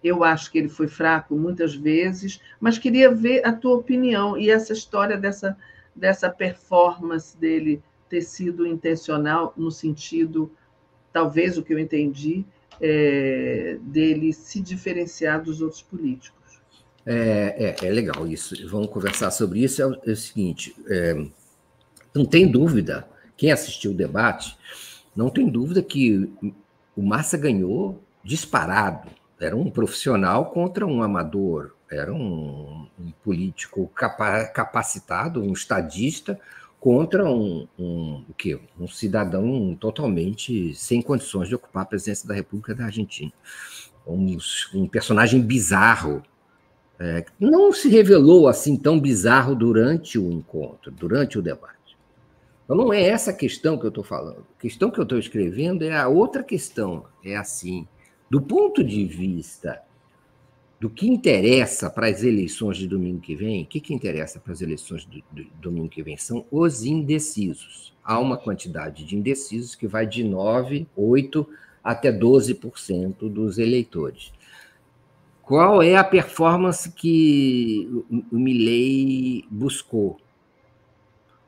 [0.03, 4.49] eu acho que ele foi fraco muitas vezes, mas queria ver a tua opinião e
[4.49, 5.57] essa história dessa,
[5.95, 10.51] dessa performance dele ter sido intencional no sentido,
[11.13, 12.45] talvez o que eu entendi,
[12.81, 16.61] é, dele se diferenciar dos outros políticos.
[17.05, 18.55] É, é, é legal isso.
[18.69, 19.81] Vamos conversar sobre isso.
[19.81, 21.25] É o, é o seguinte: é,
[22.13, 24.57] não tem dúvida, quem assistiu o debate,
[25.15, 26.31] não tem dúvida que
[26.95, 29.09] o Massa ganhou disparado.
[29.39, 36.39] Era um profissional contra um amador, era um, um político capa capacitado, um estadista
[36.83, 38.59] contra um, um, o quê?
[38.77, 43.31] um cidadão totalmente sem condições de ocupar a presidência da República da Argentina.
[44.05, 44.37] Um,
[44.73, 46.21] um personagem bizarro,
[46.99, 51.97] é, não se revelou assim tão bizarro durante o encontro, durante o debate.
[52.65, 54.45] Então não é essa a questão que eu estou falando.
[54.57, 57.05] A questão que eu estou escrevendo é a outra questão.
[57.23, 57.87] É assim,
[58.29, 59.81] do ponto de vista
[60.83, 64.51] do que interessa para as eleições de domingo que vem, o que, que interessa para
[64.51, 65.23] as eleições de
[65.61, 66.17] domingo que vem?
[66.17, 67.93] São os indecisos.
[68.03, 71.49] Há uma quantidade de indecisos que vai de 9, 8
[71.81, 74.33] até 12% dos eleitores.
[75.41, 77.87] Qual é a performance que
[78.29, 80.19] o Milley buscou?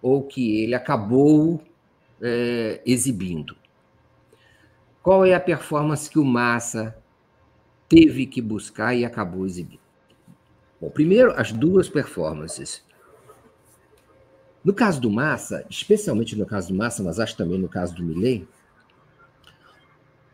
[0.01, 1.61] Ou que ele acabou
[2.21, 3.53] é, exibindo?
[5.03, 6.95] Qual é a performance que o Massa
[7.87, 9.79] teve que buscar e acabou exibindo?
[10.79, 12.83] Bom, primeiro, as duas performances.
[14.63, 18.03] No caso do Massa, especialmente no caso do Massa, mas acho também no caso do
[18.03, 18.47] Milley,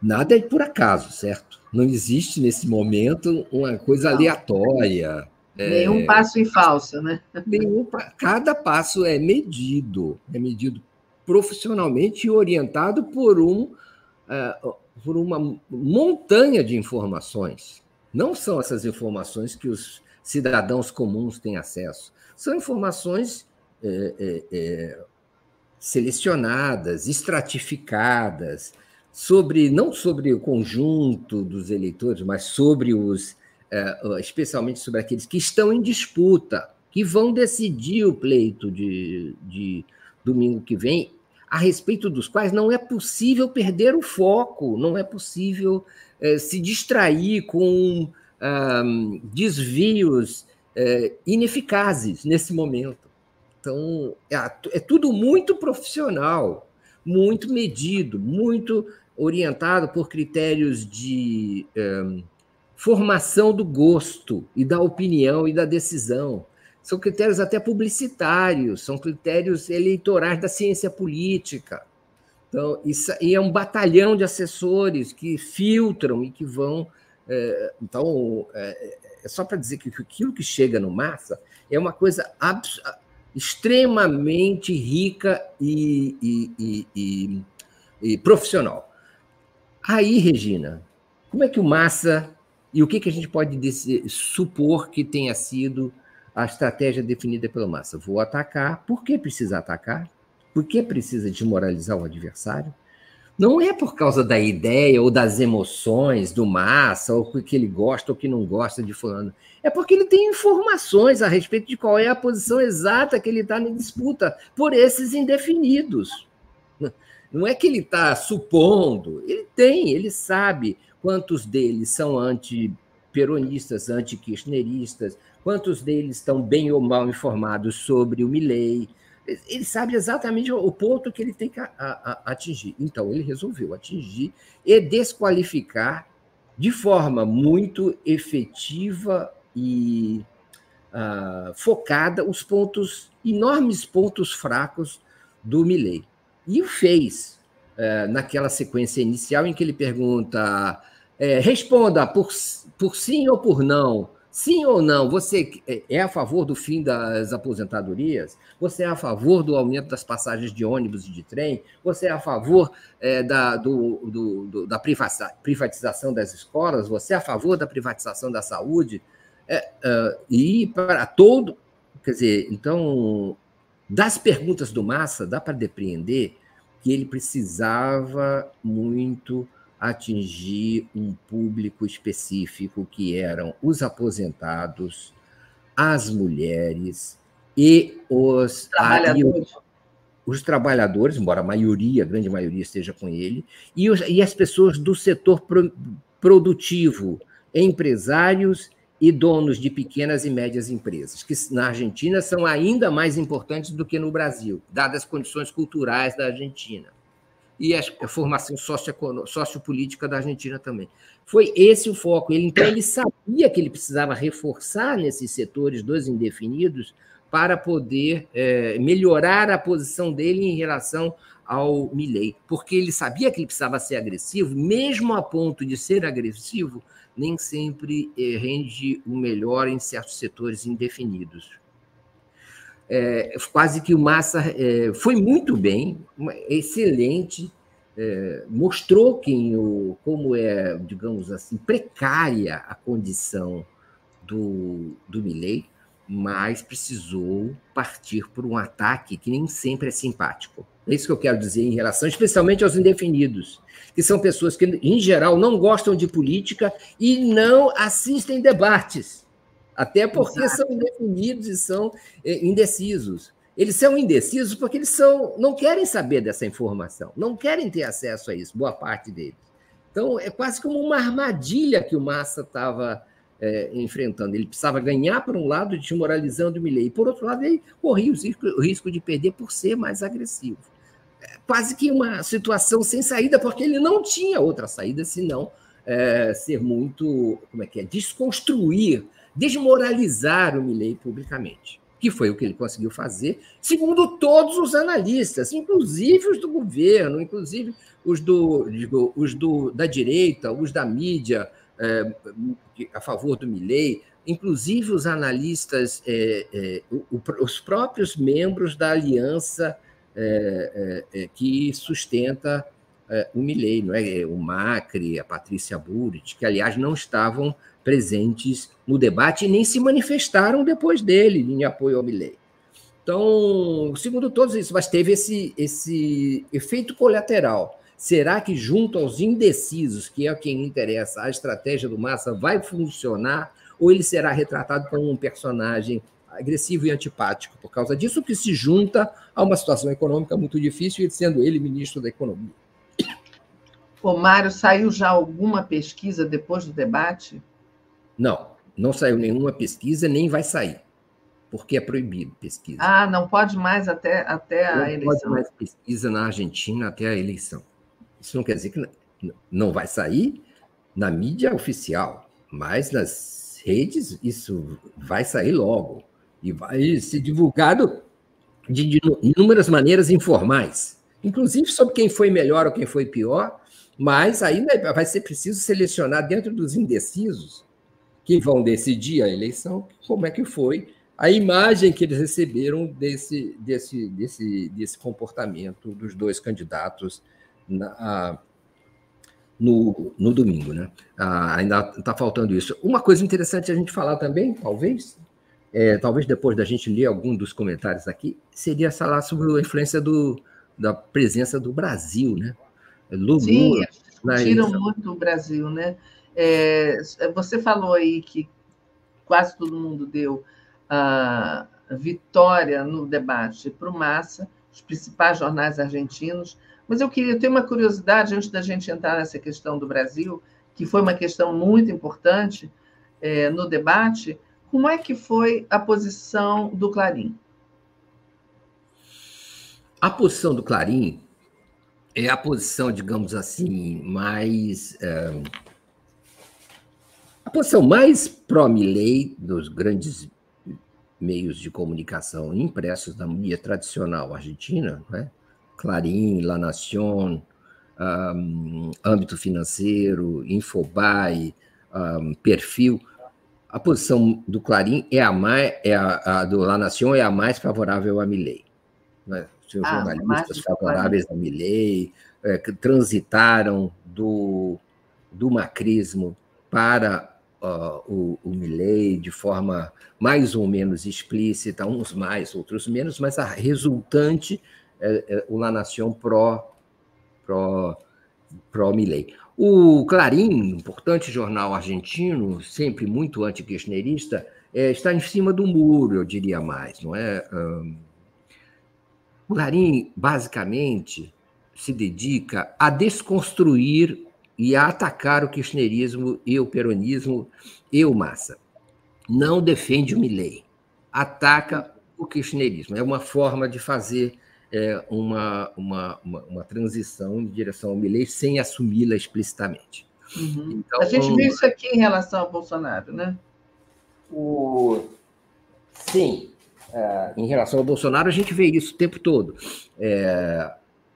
[0.02, 1.60] nada é por acaso, certo?
[1.72, 5.28] Não existe nesse momento uma coisa aleatória.
[5.56, 7.22] Nenhum é, passo em falso, né?
[7.46, 7.86] Nenhum,
[8.18, 10.82] cada passo é medido, é medido
[11.26, 17.82] profissionalmente e orientado por, um, uh, por uma montanha de informações.
[18.14, 22.14] Não são essas informações que os cidadãos comuns têm acesso.
[22.36, 23.48] São informações
[23.84, 25.00] é, é, é,
[25.80, 28.74] selecionadas, estratificadas,
[29.12, 33.36] sobre não sobre o conjunto dos eleitores, mas sobre os,
[33.70, 39.86] é, especialmente sobre aqueles que estão em disputa, que vão decidir o pleito de, de
[40.24, 41.12] domingo que vem,
[41.52, 45.86] a respeito dos quais não é possível perder o foco, não é possível
[46.22, 48.10] é, se distrair com
[48.42, 53.10] um, desvios é, ineficazes nesse momento.
[53.60, 54.38] Então, é,
[54.72, 56.70] é tudo muito profissional,
[57.06, 61.66] muito medido, muito orientado por critérios de
[62.78, 66.46] formação do gosto e da opinião e da decisão.
[66.84, 71.86] São critérios até publicitários, são critérios eleitorais da ciência política.
[72.50, 76.88] Então, isso e é um batalhão de assessores que filtram e que vão.
[77.28, 81.94] É, então, é, é só para dizer que aquilo que chega no massa é uma
[81.94, 82.30] coisa
[83.34, 87.42] extremamente rica e, e, e,
[88.02, 88.94] e, profissional.
[89.82, 90.82] Aí, Regina,
[91.30, 92.30] como é que o massa
[92.74, 93.58] e o que, que a gente pode
[94.10, 95.94] supor que tenha sido
[96.36, 97.98] a estratégia definida pelo massa?
[97.98, 98.84] Vou atacar.
[98.86, 100.10] Por que precisa atacar?
[100.54, 102.74] Por que precisa desmoralizar o adversário?
[103.38, 108.12] Não é por causa da ideia ou das emoções do massa, ou que ele gosta
[108.12, 109.34] ou que não gosta de fulano.
[109.64, 113.40] É porque ele tem informações a respeito de qual é a posição exata que ele
[113.40, 116.28] está na disputa por esses indefinidos.
[117.32, 125.18] Não é que ele está supondo, ele tem, ele sabe quantos deles são anti-peronistas, anti-kirchneristas,
[125.44, 128.90] quantos deles estão bem ou mal informados sobre o Milley,
[129.48, 131.60] ele sabe exatamente o ponto que ele tem que
[132.26, 132.76] atingir.
[132.80, 134.34] Então, ele resolveu atingir
[134.66, 136.08] e desqualificar
[136.58, 140.24] de forma muito efetiva e
[140.94, 145.00] uh, focada os pontos, enormes pontos fracos
[145.44, 146.04] do Milley.
[146.48, 147.40] E o fez
[147.78, 150.82] uh, naquela sequência inicial em que ele pergunta:
[151.18, 152.30] é, responda por,
[152.78, 155.10] por sim ou por não Sim ou não?
[155.10, 158.38] Você é, é a favor do fim das aposentadorias?
[158.62, 161.62] Você é a favor do aumento das passagens de ônibus e de trem?
[161.84, 162.72] Você é a favor
[163.02, 166.88] é, da, do, do, do, da privatização das escolas?
[166.88, 169.02] Você é a favor da privatização da saúde?
[169.50, 171.58] É, uh, e para todo.
[172.02, 173.36] Quer dizer, então,
[173.90, 176.38] das perguntas do Massa, dá para depreender
[176.82, 179.46] que ele precisava muito
[179.82, 185.12] atingir um público específico que eram os aposentados,
[185.76, 187.18] as mulheres
[187.58, 189.56] e os trabalhadores.
[190.24, 193.44] os trabalhadores, embora a maioria, a grande maioria esteja com ele,
[193.76, 195.74] e, os, e as pessoas do setor pro,
[196.20, 197.20] produtivo,
[197.54, 198.70] empresários
[199.00, 203.84] e donos de pequenas e médias empresas, que na Argentina são ainda mais importantes do
[203.84, 206.90] que no Brasil, dadas as condições culturais da Argentina
[207.62, 210.90] e a formação sociopolítica da Argentina também.
[211.24, 212.34] Foi esse o foco.
[212.34, 216.96] Ele, então, ele sabia que ele precisava reforçar nesses setores dos indefinidos
[217.30, 221.14] para poder é, melhorar a posição dele em relação
[221.46, 226.04] ao Milley, porque ele sabia que ele precisava ser agressivo, mesmo a ponto de ser
[226.04, 226.82] agressivo,
[227.16, 231.61] nem sempre é, rende o melhor em certos setores indefinidos
[232.92, 235.98] é, quase que o Massa é, foi muito bem,
[236.50, 237.50] excelente,
[237.98, 243.66] é, mostrou quem o, como é, digamos assim, precária a condição
[244.24, 245.66] do, do Milley,
[246.06, 250.68] mas precisou partir por um ataque que nem sempre é simpático.
[250.86, 253.62] É isso que eu quero dizer em relação, especialmente aos indefinidos,
[253.96, 259.21] que são pessoas que, em geral, não gostam de política e não assistem debates.
[259.76, 260.58] Até porque Exato.
[260.58, 261.92] são indefinidos e são
[262.24, 263.34] é, indecisos.
[263.58, 268.32] Eles são indecisos porque eles são, não querem saber dessa informação, não querem ter acesso
[268.32, 269.36] a isso, boa parte deles.
[269.92, 273.04] Então, é quase como uma armadilha que o Massa estava
[273.42, 274.36] é, enfrentando.
[274.36, 278.12] Ele precisava ganhar, por um lado, desmoralizando o Milley, e, por outro lado, ele corria
[278.12, 280.58] o risco de perder por ser mais agressivo.
[281.22, 285.52] É quase que uma situação sem saída, porque ele não tinha outra saída senão
[285.86, 292.36] é, ser muito, como é que é, desconstruir, desmoralizar o Milley publicamente que foi o
[292.36, 298.68] que ele conseguiu fazer, segundo todos os analistas, inclusive os do governo, inclusive os, do,
[298.72, 301.48] digo, os do, da direita, os da mídia
[301.80, 302.12] é,
[302.92, 306.84] a favor do Milley, inclusive os analistas, é, é,
[307.40, 309.78] os próprios membros da aliança
[310.16, 312.66] é, que sustenta
[313.34, 314.26] o Milley, não é?
[314.26, 317.54] o Macri, a Patrícia Burit, que, aliás, não estavam
[317.84, 322.38] presentes no debate e nem se manifestaram depois dele em apoio ao Milley.
[323.04, 327.80] Então, segundo todos isso, mas teve esse, esse efeito colateral.
[327.98, 333.54] Será que, junto aos indecisos, que é quem interessa, a estratégia do Massa vai funcionar?
[333.80, 338.54] Ou ele será retratado como um personagem agressivo e antipático por causa disso, que se
[338.54, 342.61] junta a uma situação econômica muito difícil, sendo ele ministro da Economia?
[344.02, 347.42] Ô, Mário, saiu já alguma pesquisa depois do debate?
[348.18, 350.82] Não, não saiu nenhuma pesquisa, nem vai sair,
[351.50, 352.82] porque é proibido pesquisa.
[352.82, 355.06] Ah, não pode mais até, até a não eleição.
[355.06, 357.64] Não pode mais pesquisa na Argentina até a eleição.
[358.20, 360.44] Isso não quer dizer que não vai sair
[360.96, 366.04] na mídia oficial, mas nas redes isso vai sair logo
[366.42, 368.02] e vai ser divulgado
[368.68, 373.61] de, de inúmeras maneiras informais, inclusive sobre quem foi melhor ou quem foi pior,
[374.02, 377.64] mas ainda vai ser preciso selecionar dentro dos indecisos
[378.26, 383.56] que vão decidir a eleição, como é que foi a imagem que eles receberam desse,
[383.60, 387.22] desse, desse, desse comportamento dos dois candidatos
[387.70, 388.40] na,
[389.60, 390.74] no, no domingo.
[390.74, 390.90] Né?
[391.16, 392.76] Ah, ainda está faltando isso.
[392.82, 395.16] Uma coisa interessante a gente falar também, talvez,
[395.72, 400.02] é, talvez depois da gente ler algum dos comentários aqui, seria falar sobre a influência
[400.02, 400.42] do,
[400.76, 402.56] da presença do Brasil, né?
[403.16, 405.98] Lula, Sim, discutiram muito o Brasil, né?
[406.36, 406.98] É,
[407.34, 408.48] você falou aí que
[409.26, 410.44] quase todo mundo deu
[410.90, 417.48] a vitória no debate para o Massa, os principais jornais argentinos, mas eu queria ter
[417.48, 420.42] uma curiosidade antes da gente entrar nessa questão do Brasil,
[420.76, 422.72] que foi uma questão muito importante
[423.22, 424.38] é, no debate.
[424.70, 427.38] Como é que foi a posição do Clarim?
[430.00, 431.22] A posição do Clarim
[432.16, 434.98] é a posição, digamos assim, mais.
[435.02, 435.42] É
[437.44, 440.30] a posição mais pró-Milley dos grandes
[441.20, 445.30] meios de comunicação impressos da mídia tradicional argentina, né?
[445.78, 447.42] Clarim, La Nación,
[448.00, 451.54] um, âmbito financeiro, Infobae,
[451.94, 453.02] um, perfil.
[453.68, 457.32] A posição do Clarim é a mais, é a, a do La Nación é a
[457.32, 458.64] mais favorável a Milley.
[459.26, 459.46] Né?
[459.80, 464.78] Os ah, jornalistas favoráveis a Milley é, que transitaram do,
[465.32, 466.36] do macrismo
[466.70, 473.20] para uh, o, o Milley de forma mais ou menos explícita, uns mais, outros menos,
[473.20, 474.62] mas a resultante
[475.00, 476.72] é, é o La Nación pró,
[477.46, 477.98] pró,
[478.72, 479.34] pró Milley.
[479.58, 486.24] O Clarim, importante jornal argentino, sempre muito anti-kirchnerista, é, está em cima do muro, eu
[486.24, 487.44] diria mais, não é?
[487.52, 487.96] Um,
[489.52, 491.34] o Clarim, basicamente,
[491.76, 494.26] se dedica a desconstruir
[494.58, 497.50] e a atacar o kirchnerismo e o peronismo
[497.92, 498.58] e o Massa.
[499.28, 500.64] Não defende o Milley,
[501.12, 502.96] ataca o kirchnerismo.
[502.96, 504.38] É uma forma de fazer
[504.72, 510.08] é, uma, uma, uma, uma, transição em direção ao Milley sem assumi-la explicitamente.
[510.38, 510.84] Uhum.
[510.86, 513.38] Então, a gente vê isso aqui em relação ao Bolsonaro, né?
[514.32, 515.08] O...
[515.94, 516.51] Sim,
[516.94, 519.56] é, em relação ao Bolsonaro, a gente vê isso o tempo todo.
[520.00, 520.72] É,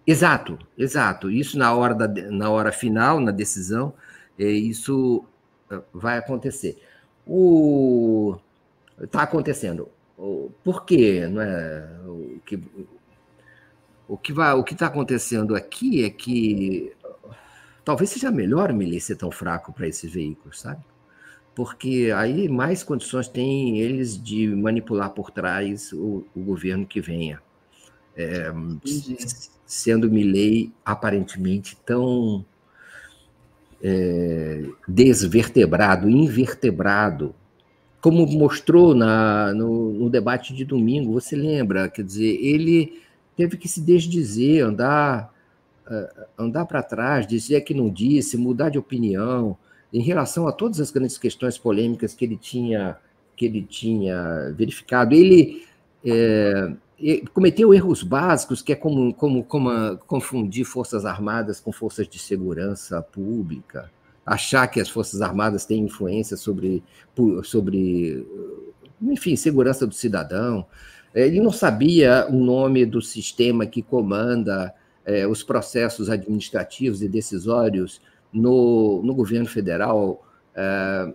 [0.07, 1.31] Exato, exato.
[1.31, 3.93] Isso na hora, da, na hora final, na decisão,
[4.37, 5.25] é, isso
[5.71, 6.77] é, vai acontecer.
[7.25, 8.37] O
[9.01, 9.89] está acontecendo.
[10.63, 11.27] Por quê?
[11.27, 11.89] Não é?
[12.05, 12.63] O que
[14.07, 16.93] o que vai, o que está acontecendo aqui é que
[17.83, 20.81] talvez seja melhor o ser tão fraco para esses veículos, sabe?
[21.55, 27.41] Porque aí mais condições têm eles de manipular por trás o, o governo que venha.
[28.15, 28.51] É,
[29.65, 32.45] sendo Milley aparentemente tão
[33.81, 37.33] é, desvertebrado, invertebrado,
[38.01, 41.89] como mostrou na, no, no, debate de domingo, você lembra?
[41.89, 43.01] Quer dizer, ele
[43.35, 45.33] teve que se desdizer, andar
[46.37, 49.57] andar para trás, dizer que não disse, mudar de opinião
[49.95, 52.97] em relação a todas as grandes questões polêmicas que ele tinha
[53.35, 55.13] que ele tinha verificado.
[55.13, 55.65] Ele
[56.03, 56.71] é,
[57.33, 63.01] cometeu erros básicos, que é como, como, como confundir forças armadas com forças de segurança
[63.01, 63.91] pública,
[64.25, 66.81] achar que as forças armadas têm influência sobre,
[67.43, 68.25] sobre
[69.01, 70.65] enfim, segurança do cidadão.
[71.13, 74.73] Ele não sabia o nome do sistema que comanda
[75.05, 78.01] é, os processos administrativos e decisórios
[78.35, 80.23] no, no governo federal.
[80.53, 81.13] É,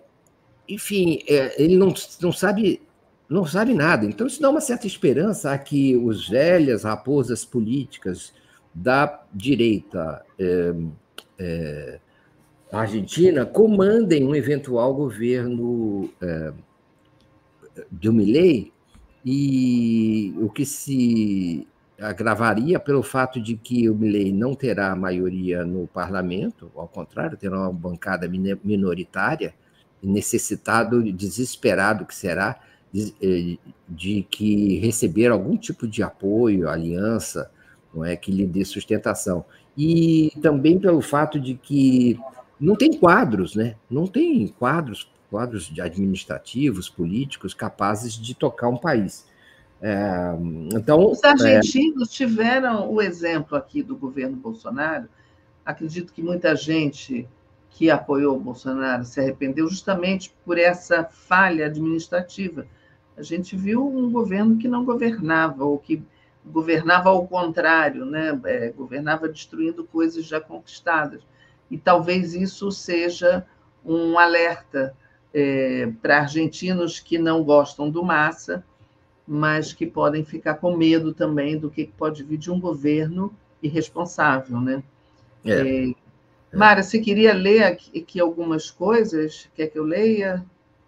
[0.69, 2.81] enfim, é, ele não, não sabe
[3.29, 4.05] não sabe nada.
[4.05, 8.33] Então, isso dá uma certa esperança a que os velhas raposas políticas
[8.75, 10.75] da direita é,
[11.39, 12.01] é,
[12.73, 16.53] argentina comandem um eventual governo é,
[17.89, 18.73] do Milley,
[19.25, 21.67] e o que se
[22.01, 27.59] agravaria pelo fato de que o Milley não terá maioria no parlamento, ao contrário, terá
[27.59, 28.29] uma bancada
[28.65, 29.55] minoritária,
[30.03, 32.59] necessitado, desesperado que será,
[32.93, 33.59] de, eh,
[33.89, 37.51] de que receber algum tipo de apoio, aliança,
[37.95, 39.45] não é que lhe dê sustentação.
[39.77, 42.19] E também pelo fato de que
[42.59, 43.77] não tem quadros, né?
[43.91, 49.27] Não tem quadros, quadros administrativos, políticos capazes de tocar um país.
[49.83, 50.37] É,
[50.75, 52.12] então, os argentinos é...
[52.12, 55.09] tiveram o exemplo aqui do governo Bolsonaro.
[55.64, 57.29] Acredito que muita gente
[57.71, 62.66] que apoiou o Bolsonaro se arrependeu justamente por essa falha administrativa
[63.21, 66.03] a gente viu um governo que não governava, ou que
[66.45, 68.38] governava ao contrário, né?
[68.45, 71.23] É, governava destruindo coisas já conquistadas.
[71.71, 73.47] E talvez isso seja
[73.85, 74.97] um alerta
[75.35, 78.64] é, para argentinos que não gostam do Massa,
[79.33, 84.61] mas que podem ficar com medo também do que pode vir de um governo irresponsável.
[84.61, 84.83] Né?
[85.45, 85.90] É.
[85.90, 85.95] É,
[86.53, 89.49] Mara, você queria ler aqui, algumas coisas?
[89.55, 90.45] Quer que eu leia?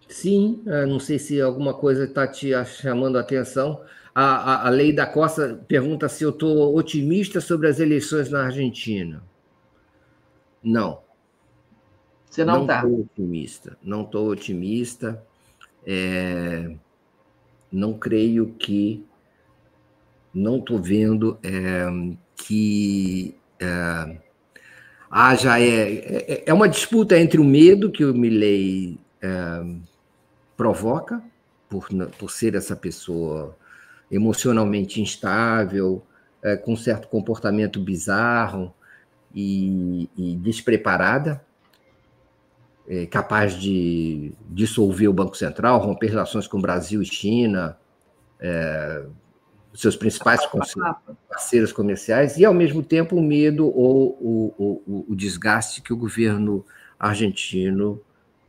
[0.09, 3.81] Sim, é, não sei se alguma coisa está te chamando a atenção.
[4.13, 8.43] A, a, a, lei da Costa pergunta se eu estou otimista sobre as eleições na
[8.43, 9.23] Argentina.
[10.61, 10.99] Não.
[12.29, 12.83] Você não está?
[12.83, 13.77] Não estou otimista.
[13.81, 15.23] Não estou otimista.
[15.87, 16.75] É,
[17.73, 19.05] não creio que.
[20.33, 21.85] Não estou vendo é,
[22.35, 23.35] que.
[23.59, 24.17] É,
[25.09, 25.59] haja.
[25.59, 28.99] É, é, é uma disputa entre o medo que o Milley.
[29.21, 29.93] É,
[30.55, 31.21] provoca,
[31.69, 33.55] por, por ser essa pessoa
[34.11, 36.03] emocionalmente instável,
[36.41, 38.73] é, com certo comportamento bizarro
[39.33, 41.43] e, e despreparada,
[43.01, 47.77] é, capaz de dissolver o Banco Central, romper relações com Brasil e China,
[48.39, 49.03] é,
[49.73, 50.41] seus principais
[51.29, 55.97] parceiros comerciais, e, ao mesmo tempo, o medo ou o, o, o desgaste que o
[55.97, 56.63] governo
[56.99, 57.99] argentino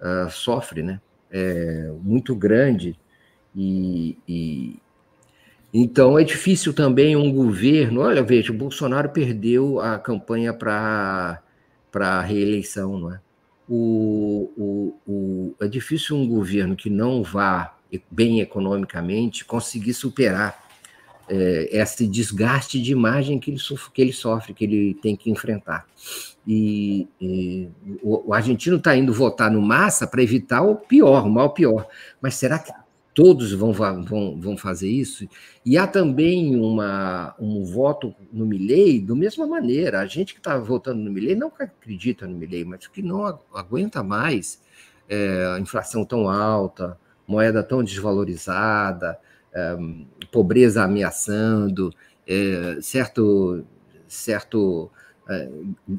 [0.00, 1.00] uh, sofre, né?
[1.34, 2.96] é, muito grande
[3.56, 4.76] e, e,
[5.72, 8.02] então é difícil também um governo.
[8.02, 11.40] Olha, veja, o Bolsonaro perdeu a campanha para
[11.90, 13.20] para reeleição, não é?
[13.68, 17.74] O, o, o, é difícil um governo que não vá
[18.10, 20.64] bem economicamente conseguir superar
[21.28, 23.60] é, esse desgaste de imagem que ele,
[23.92, 25.86] que ele sofre, que ele tem que enfrentar.
[26.46, 27.68] E, e
[28.02, 31.86] o, o, argentino está indo votar no Massa para evitar o pior, o mal pior.
[32.20, 32.70] Mas será que
[33.14, 35.26] todos vão, vão, vão fazer isso?
[35.64, 40.00] E há também uma, um voto no Milley da mesma maneira.
[40.00, 43.24] A gente que está votando no Milley não acredita no Milley, mas que não
[43.54, 44.60] aguenta mais
[45.08, 49.18] é, a inflação tão alta, moeda tão desvalorizada,
[49.52, 49.76] é,
[50.32, 51.94] pobreza ameaçando,
[52.26, 53.64] é, certo,
[54.08, 54.90] certo
[55.28, 55.48] é,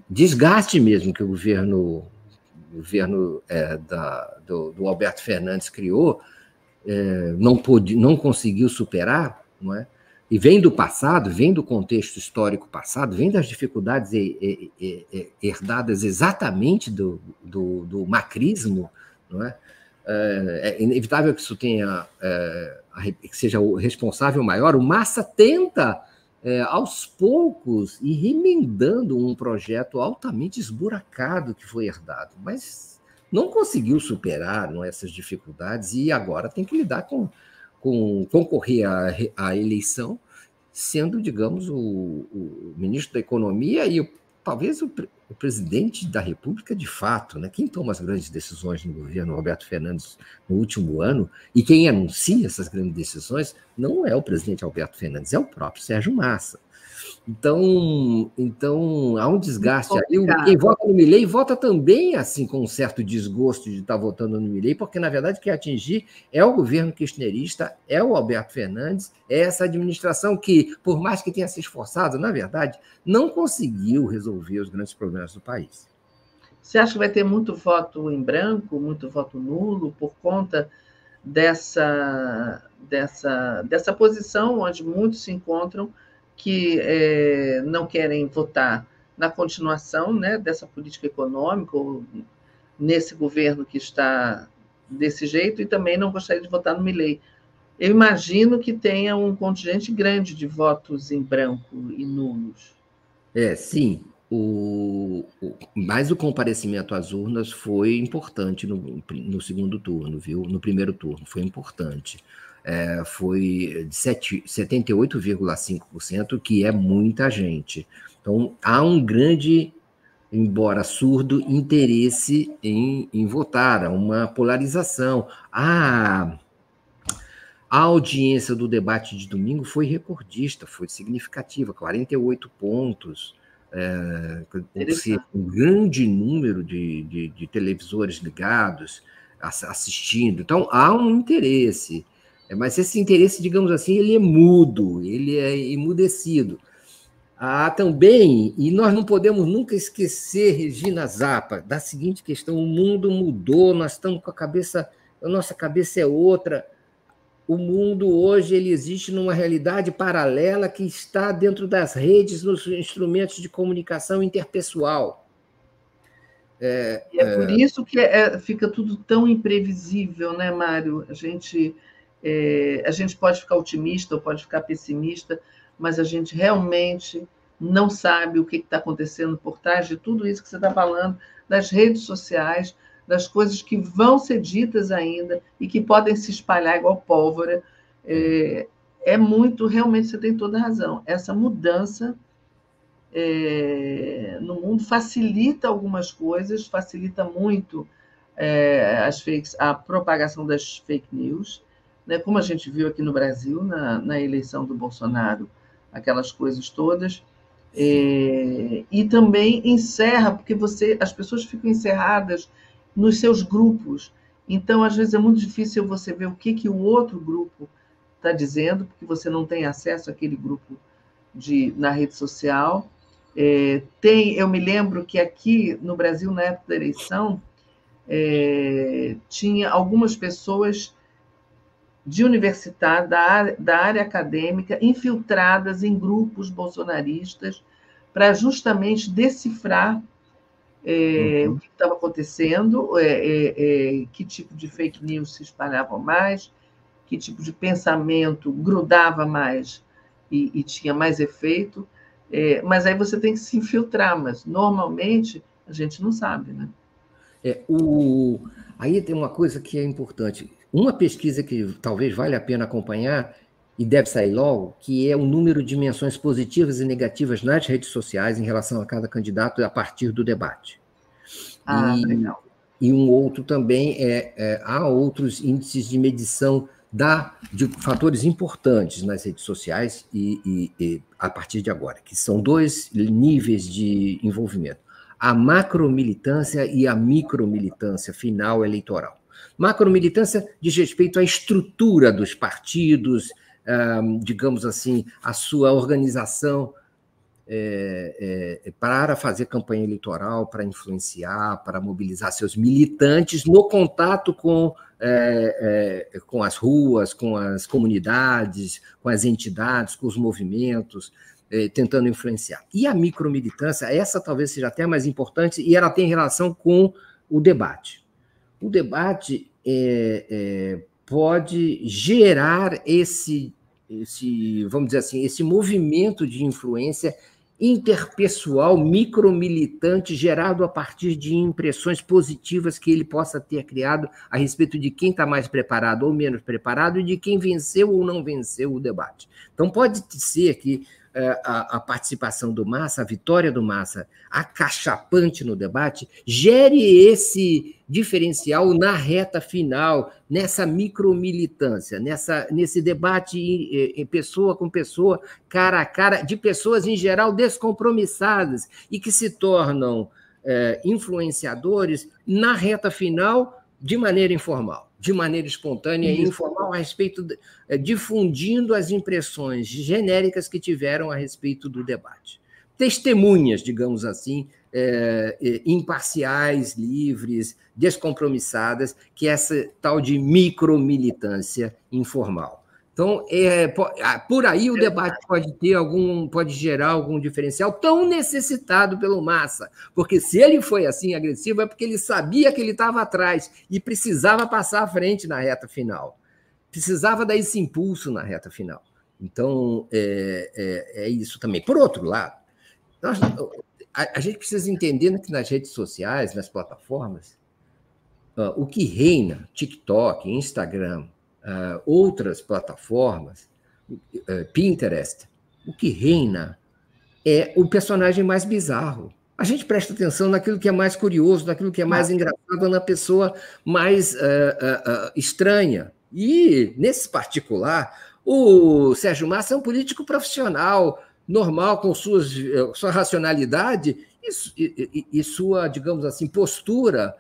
[0.10, 2.06] desgaste mesmo que o governo,
[2.72, 6.22] o governo é, da, do, do, Alberto Fernandes criou,
[6.86, 9.88] é, não, pôde, não conseguiu superar, não é?
[10.30, 14.12] e vem do passado, vem do contexto histórico passado, vem das dificuldades
[15.42, 18.90] herdadas exatamente do, do, do macrismo,
[19.30, 19.56] não é?
[20.08, 22.82] É, é inevitável que isso tenha, é,
[23.22, 24.76] que seja o responsável maior.
[24.76, 26.00] O Massa tenta
[26.44, 32.95] é, aos poucos e remendando um projeto altamente esburacado que foi herdado, mas
[33.32, 37.30] não conseguiu superar não, essas dificuldades e agora tem que lidar com,
[37.80, 40.20] com concorrer à, à eleição,
[40.72, 44.10] sendo, digamos, o, o, ministro da Economia e o,
[44.44, 44.92] talvez o,
[45.30, 47.50] o, presidente da República de fato, né?
[47.50, 52.46] Quem toma as grandes decisões no governo, Roberto Fernandes, no último ano, e quem anuncia
[52.46, 56.60] essas grandes decisões não é o presidente Alberto Fernandes, é o próprio Sérgio Massa.
[57.28, 60.46] Então, então há um desgaste aí.
[60.46, 64.48] Quem vota no Milley vota também assim com um certo desgosto de estar votando no
[64.48, 69.40] Milley, porque na verdade quem atingir é o governo kirchnerista, é o Alberto Fernandes, é
[69.40, 74.70] essa administração que, por mais que tenha se esforçado, na verdade, não conseguiu resolver os
[74.70, 75.88] grandes problemas do país.
[76.62, 80.70] Você acha que vai ter muito voto em branco, muito voto nulo, por conta
[81.24, 85.92] dessa, dessa, dessa posição onde muitos se encontram
[86.36, 88.86] que é, não querem votar
[89.18, 92.04] na continuação né, dessa política econômica, ou
[92.78, 94.48] nesse governo que está
[94.90, 97.22] desse jeito, e também não gostaria de votar no Milley.
[97.80, 102.74] Eu imagino que tenha um contingente grande de votos em branco e nulos.
[103.34, 104.02] É, sim.
[104.30, 110.44] O, o, mas o comparecimento às urnas foi importante no, no segundo turno, viu?
[110.44, 112.18] No primeiro turno, foi importante
[112.66, 117.88] é, foi de 78,5%, que é muita gente.
[118.20, 119.72] Então, há um grande,
[120.34, 125.28] embora surdo, interesse em, em votar, há uma polarização.
[125.52, 126.40] A,
[127.70, 133.36] a audiência do debate de domingo foi recordista, foi significativa, 48 pontos.
[133.72, 134.44] É,
[135.34, 139.04] um grande número de, de, de televisores ligados,
[139.40, 140.42] assistindo.
[140.42, 142.04] Então, há um interesse.
[142.50, 146.60] É, mas esse interesse, digamos assim, ele é mudo, ele é emudecido.
[147.38, 153.12] Há também, e nós não podemos nunca esquecer, Regina Zappa, da seguinte questão: o mundo
[153.12, 154.90] mudou, nós estamos com a cabeça,
[155.22, 156.66] a nossa cabeça é outra.
[157.48, 163.36] O mundo hoje ele existe numa realidade paralela que está dentro das redes, nos instrumentos
[163.36, 165.28] de comunicação interpessoal.
[166.60, 167.54] É, e é por é...
[167.54, 171.06] isso que é, fica tudo tão imprevisível, né, Mário?
[171.10, 171.76] A gente
[172.28, 175.40] é, a gente pode ficar otimista ou pode ficar pessimista,
[175.78, 177.28] mas a gente realmente
[177.62, 181.20] não sabe o que está acontecendo por trás de tudo isso que você está falando,
[181.48, 182.76] das redes sociais,
[183.08, 187.62] das coisas que vão ser ditas ainda e que podem se espalhar igual pólvora.
[188.04, 188.68] É,
[189.04, 191.04] é muito, realmente, você tem toda a razão.
[191.06, 192.18] Essa mudança
[193.14, 197.88] é, no mundo facilita algumas coisas, facilita muito
[198.36, 201.64] é, as fakes, a propagação das fake news,
[202.06, 205.50] né, como a gente viu aqui no Brasil, na, na eleição do Bolsonaro,
[205.92, 207.24] aquelas coisas todas.
[207.78, 212.50] É, e também encerra, porque você, as pessoas ficam encerradas
[212.96, 214.14] nos seus grupos.
[214.48, 217.68] Então, às vezes, é muito difícil você ver o que, que o outro grupo
[218.16, 220.78] está dizendo, porque você não tem acesso àquele grupo
[221.34, 222.90] de, na rede social.
[223.36, 227.42] É, tem, eu me lembro que aqui no Brasil, na época da eleição,
[228.08, 230.95] é, tinha algumas pessoas
[232.06, 237.64] de universitários da área, da área acadêmica infiltradas em grupos bolsonaristas
[238.14, 240.02] para justamente decifrar
[240.86, 241.56] é, uhum.
[241.56, 246.54] o que estava acontecendo, é, é, é, que tipo de fake news se espalhava mais,
[247.08, 249.84] que tipo de pensamento grudava mais
[250.32, 251.88] e, e tinha mais efeito.
[252.32, 256.70] É, mas aí você tem que se infiltrar, mas normalmente a gente não sabe, né?
[257.44, 258.40] É, o...
[258.78, 260.52] Aí tem uma coisa que é importante.
[260.76, 263.34] Uma pesquisa que talvez valha a pena acompanhar
[263.80, 267.88] e deve sair logo, que é o número de menções positivas e negativas nas redes
[267.88, 270.82] sociais em relação a cada candidato a partir do debate.
[271.66, 272.44] Ah, e, legal.
[272.82, 279.02] E um outro também é, é, há outros índices de medição da, de fatores importantes
[279.02, 284.20] nas redes sociais e, e, e a partir de agora, que são dois níveis de
[284.22, 284.82] envolvimento:
[285.18, 289.18] a macromilitância e a micromilitância final eleitoral.
[289.58, 293.30] Macromilitância diz respeito à estrutura dos partidos,
[294.22, 296.74] digamos assim, a sua organização
[297.48, 304.74] é, é, para fazer campanha eleitoral, para influenciar, para mobilizar seus militantes no contato com,
[305.00, 311.14] é, é, com as ruas, com as comunidades, com as entidades, com os movimentos,
[311.52, 312.64] é, tentando influenciar.
[312.74, 316.94] E a micromilitância, essa talvez seja até mais importante, e ela tem relação com
[317.30, 318.05] o debate
[318.66, 323.54] o debate é, é, pode gerar esse,
[323.88, 327.16] esse, vamos dizer assim, esse movimento de influência
[327.62, 334.80] interpessoal, micromilitante, gerado a partir de impressões positivas que ele possa ter criado a respeito
[334.80, 338.74] de quem está mais preparado ou menos preparado e de quem venceu ou não venceu
[338.74, 339.30] o debate.
[339.54, 340.88] Então, pode ser que
[341.44, 348.74] a, a, participação do Massa, a vitória do Massa, acachapante no debate, gere esse diferencial
[348.74, 355.86] na reta final, nessa micromilitância, nessa, nesse debate em, em pessoa com pessoa, cara a
[355.86, 360.10] cara, de pessoas em geral descompromissadas e que se tornam
[360.44, 367.22] é, influenciadores na reta final de maneira informal de maneira espontânea e informal a respeito,
[367.22, 367.38] de,
[367.70, 372.42] é, difundindo as impressões genéricas que tiveram a respeito do debate.
[372.76, 382.65] Testemunhas, digamos assim, é, é, imparciais, livres, descompromissadas, que é essa tal de micromilitância informal.
[382.96, 388.98] Então, é, por aí o debate pode ter algum, pode gerar algum diferencial tão necessitado
[388.98, 393.02] pelo Massa, porque se ele foi assim agressivo é porque ele sabia que ele estava
[393.02, 396.18] atrás e precisava passar à frente na reta final,
[396.72, 398.82] precisava dar esse impulso na reta final.
[399.20, 401.62] Então, é, é, é isso também.
[401.62, 402.40] Por outro lado,
[403.02, 403.20] nós,
[403.94, 407.38] a, a, gente precisa entender que nas redes sociais, nas plataformas,
[408.38, 411.10] uh, o que reina, TikTok, Instagram,
[411.46, 413.48] uh, outras plataformas,
[413.90, 415.28] uh, Pinterest,
[415.66, 416.58] o que reina
[417.26, 419.14] é o personagem mais bizarro.
[419.38, 422.80] A gente presta atenção naquilo que é mais curioso, naquilo que é mais engraçado, na
[422.80, 423.34] pessoa
[423.66, 425.92] mais uh, estranha.
[426.14, 432.32] E, nesse particular, o Sérgio Massa é um político profissional, normal, com suas,
[432.76, 433.98] sua racionalidade
[434.56, 437.14] e, e, e sua, digamos assim, postura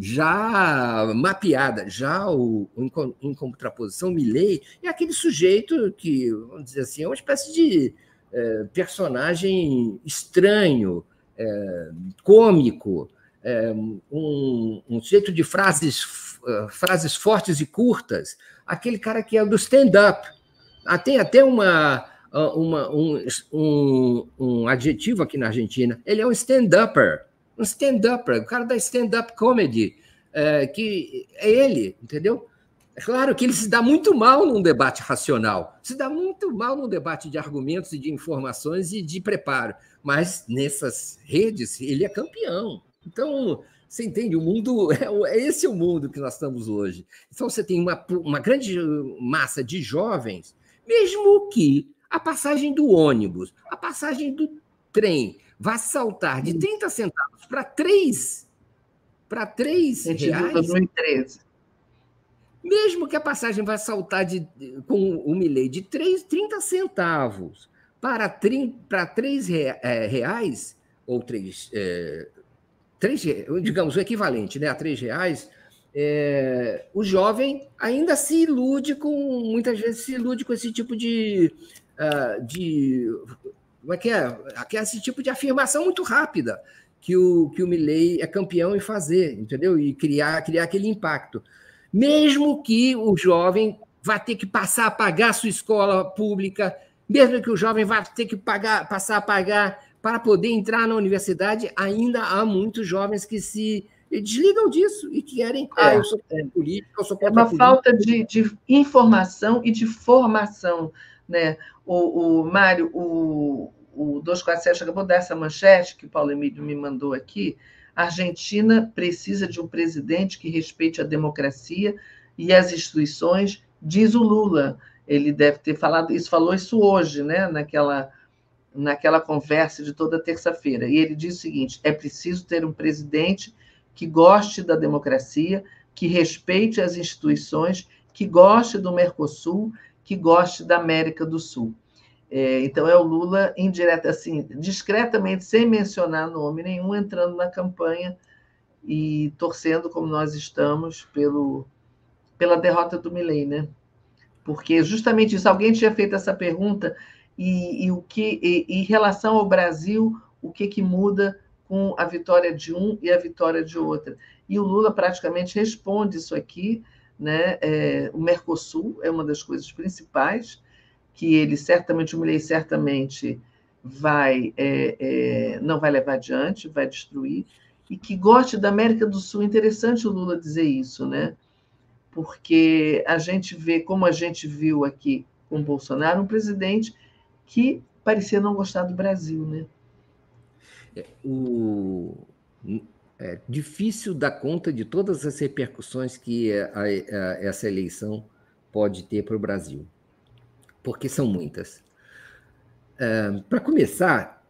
[0.00, 7.08] já mapeada, já o, em, contraposição, Milley é aquele sujeito que, vamos dizer assim, é
[7.08, 7.94] uma espécie de
[8.32, 11.04] é, personagem estranho,
[11.36, 11.90] é,
[12.22, 13.08] cômico,
[13.42, 13.72] é,
[14.10, 16.04] um, um sujeito de frases,
[16.70, 20.28] frases fortes e curtas, aquele cara que é do stand-up.
[20.84, 26.32] Ah, tem até uma, uma um, um, um adjetivo aqui na Argentina, ele é um
[26.32, 27.25] stand-upper
[27.58, 29.96] um stand-up, o cara da stand-up comedy,
[30.32, 32.46] é, que é ele, entendeu?
[32.94, 36.76] É claro que ele se dá muito mal num debate racional, se dá muito mal
[36.76, 42.08] num debate de argumentos e de informações e de preparo, mas nessas redes ele é
[42.08, 42.82] campeão.
[43.06, 44.34] Então, você entende?
[44.34, 47.06] O mundo é, é esse o mundo que nós estamos hoje.
[47.32, 48.78] Então, você tem uma, uma grande
[49.20, 50.54] massa de jovens,
[50.86, 54.48] mesmo que a passagem do ônibus, a passagem do
[54.92, 58.46] trem, vai saltar de 30 centavos para 3
[59.28, 60.52] para 3 reais.
[60.52, 61.40] 2013.
[62.62, 64.46] Mesmo que a passagem vai saltar de,
[64.86, 71.70] com o Milei de 3, 30 centavos para 3, para 3 é, reais, ou 3,
[71.72, 72.28] é,
[72.98, 73.20] 3,
[73.62, 75.50] digamos, o equivalente né, a 3 reais,
[75.94, 81.52] é, o jovem ainda se ilude com, muitas vezes se ilude com esse tipo de,
[81.98, 83.08] uh, de
[83.86, 84.36] como é que é?
[84.72, 84.82] é?
[84.82, 86.60] Esse tipo de afirmação muito rápida
[87.00, 89.78] que o, que o Milley é campeão em fazer, entendeu?
[89.78, 91.40] E criar, criar aquele impacto.
[91.92, 96.76] Mesmo que o jovem vá ter que passar a pagar a sua escola pública,
[97.08, 100.96] mesmo que o jovem vá ter que pagar, passar a pagar para poder entrar na
[100.96, 106.20] universidade, ainda há muitos jovens que se desligam disso e querem, ah, eu sou
[106.52, 110.92] político, eu sou É uma falta de, de informação e de formação.
[111.28, 111.56] Né?
[111.84, 117.14] O, o Mário, o, o 247 acabou dessa manchete que o Paulo Emílio me mandou
[117.14, 117.56] aqui.
[117.94, 121.96] A Argentina precisa de um presidente que respeite a democracia
[122.36, 124.78] e as instituições, diz o Lula.
[125.08, 127.48] Ele deve ter falado isso, falou isso hoje, né?
[127.48, 128.10] Naquela,
[128.74, 130.86] naquela conversa de toda terça-feira.
[130.86, 133.54] E ele diz o seguinte: é preciso ter um presidente
[133.94, 139.72] que goste da democracia, que respeite as instituições, que goste do Mercosul,
[140.04, 141.74] que goste da América do Sul.
[142.30, 148.16] É, então, é o Lula, indireta, assim, discretamente, sem mencionar nome nenhum, entrando na campanha
[148.84, 151.66] e torcendo, como nós estamos, pelo,
[152.36, 153.68] pela derrota do Milley, né?
[154.44, 156.96] Porque justamente isso, alguém tinha feito essa pergunta,
[157.38, 162.04] e, e o que, e, em relação ao Brasil, o que, que muda com a
[162.04, 164.16] vitória de um e a vitória de outra?
[164.48, 166.82] E o Lula praticamente responde isso aqui,
[167.18, 167.58] né?
[167.60, 170.62] É, o Mercosul é uma das coisas principais,
[171.16, 173.40] que ele certamente, o Milley certamente
[173.82, 177.46] vai, é, é, não vai levar adiante, vai destruir,
[177.88, 179.42] e que goste da América do Sul.
[179.42, 181.34] Interessante o Lula dizer isso, né?
[182.10, 186.94] Porque a gente vê, como a gente viu aqui com Bolsonaro, um presidente
[187.46, 189.66] que parecia não gostar do Brasil, né?
[190.94, 192.14] É, o,
[193.18, 196.88] é difícil dar conta de todas as repercussões que a, a,
[197.40, 198.24] essa eleição
[198.70, 199.86] pode ter para o Brasil
[200.86, 201.82] porque são muitas.
[202.96, 204.40] É, Para começar,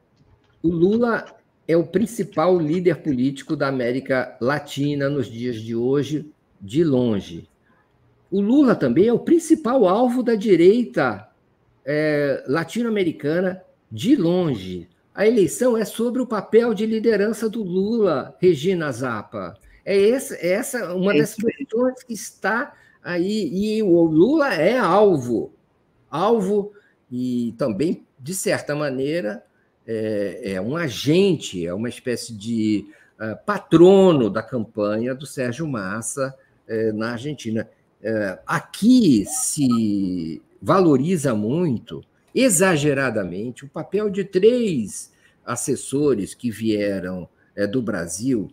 [0.62, 1.24] o Lula
[1.66, 6.30] é o principal líder político da América Latina nos dias de hoje,
[6.60, 7.48] de longe.
[8.30, 11.26] O Lula também é o principal alvo da direita
[11.86, 14.90] é, latino-americana, de longe.
[15.14, 19.56] A eleição é sobre o papel de liderança do Lula, Regina Zappa.
[19.82, 23.78] É essa, é essa uma é das questões que está aí.
[23.78, 25.55] E o Lula é alvo.
[26.10, 26.72] Alvo
[27.10, 29.44] e também, de certa maneira,
[29.86, 32.86] é, é um agente, é uma espécie de
[33.20, 36.34] uh, patrono da campanha do Sérgio Massa
[36.68, 37.68] uh, na Argentina.
[38.02, 42.02] Uh, aqui se valoriza muito,
[42.34, 45.12] exageradamente, o papel de três
[45.44, 47.28] assessores que vieram
[47.70, 48.50] do Brasil,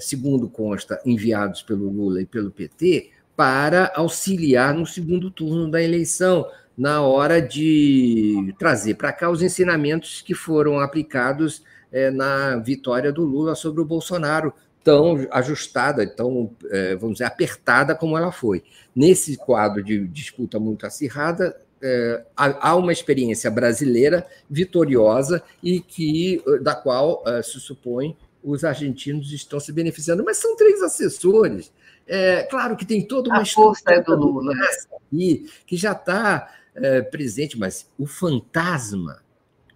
[0.00, 3.10] segundo consta, enviados pelo Lula e pelo PT,
[3.40, 10.20] para auxiliar no segundo turno da eleição na hora de trazer para cá os ensinamentos
[10.20, 14.52] que foram aplicados é, na vitória do Lula sobre o Bolsonaro,
[14.84, 18.62] tão ajustada, tão, é, vamos dizer, apertada como ela foi.
[18.94, 26.74] Nesse quadro de disputa muito acirrada, é, há uma experiência brasileira vitoriosa e que da
[26.74, 31.72] qual se supõe os argentinos estão se beneficiando, mas são três assessores.
[32.12, 36.52] É, claro que tem toda uma a força é do Lula aqui, que já está
[36.74, 39.22] é, presente, mas o fantasma,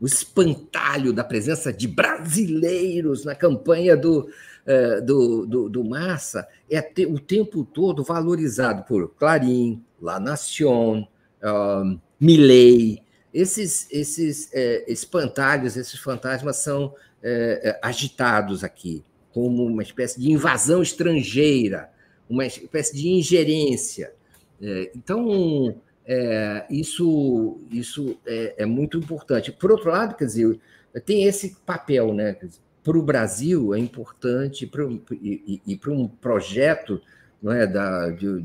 [0.01, 4.28] o espantalho da presença de brasileiros na campanha do,
[4.66, 11.07] é, do, do, do, Massa é te, o tempo todo valorizado por Clarim, La Nación,
[11.41, 13.01] um, Milley.
[13.32, 20.82] Esses, esses é, espantalhos, esses fantasmas são é, agitados aqui, como uma espécie de invasão
[20.82, 21.94] estrangeira,
[22.35, 24.12] uma espécie de ingerência.
[24.61, 25.74] É, então,
[26.05, 29.53] é, isso, isso é, é, muito importante.
[29.53, 30.61] Por outro lado, quer dizer,
[31.07, 32.37] tem esse papel, né?
[32.82, 37.01] Para o Brasil é importante pro, e, e, para um projeto
[37.43, 38.43] não é, da, de,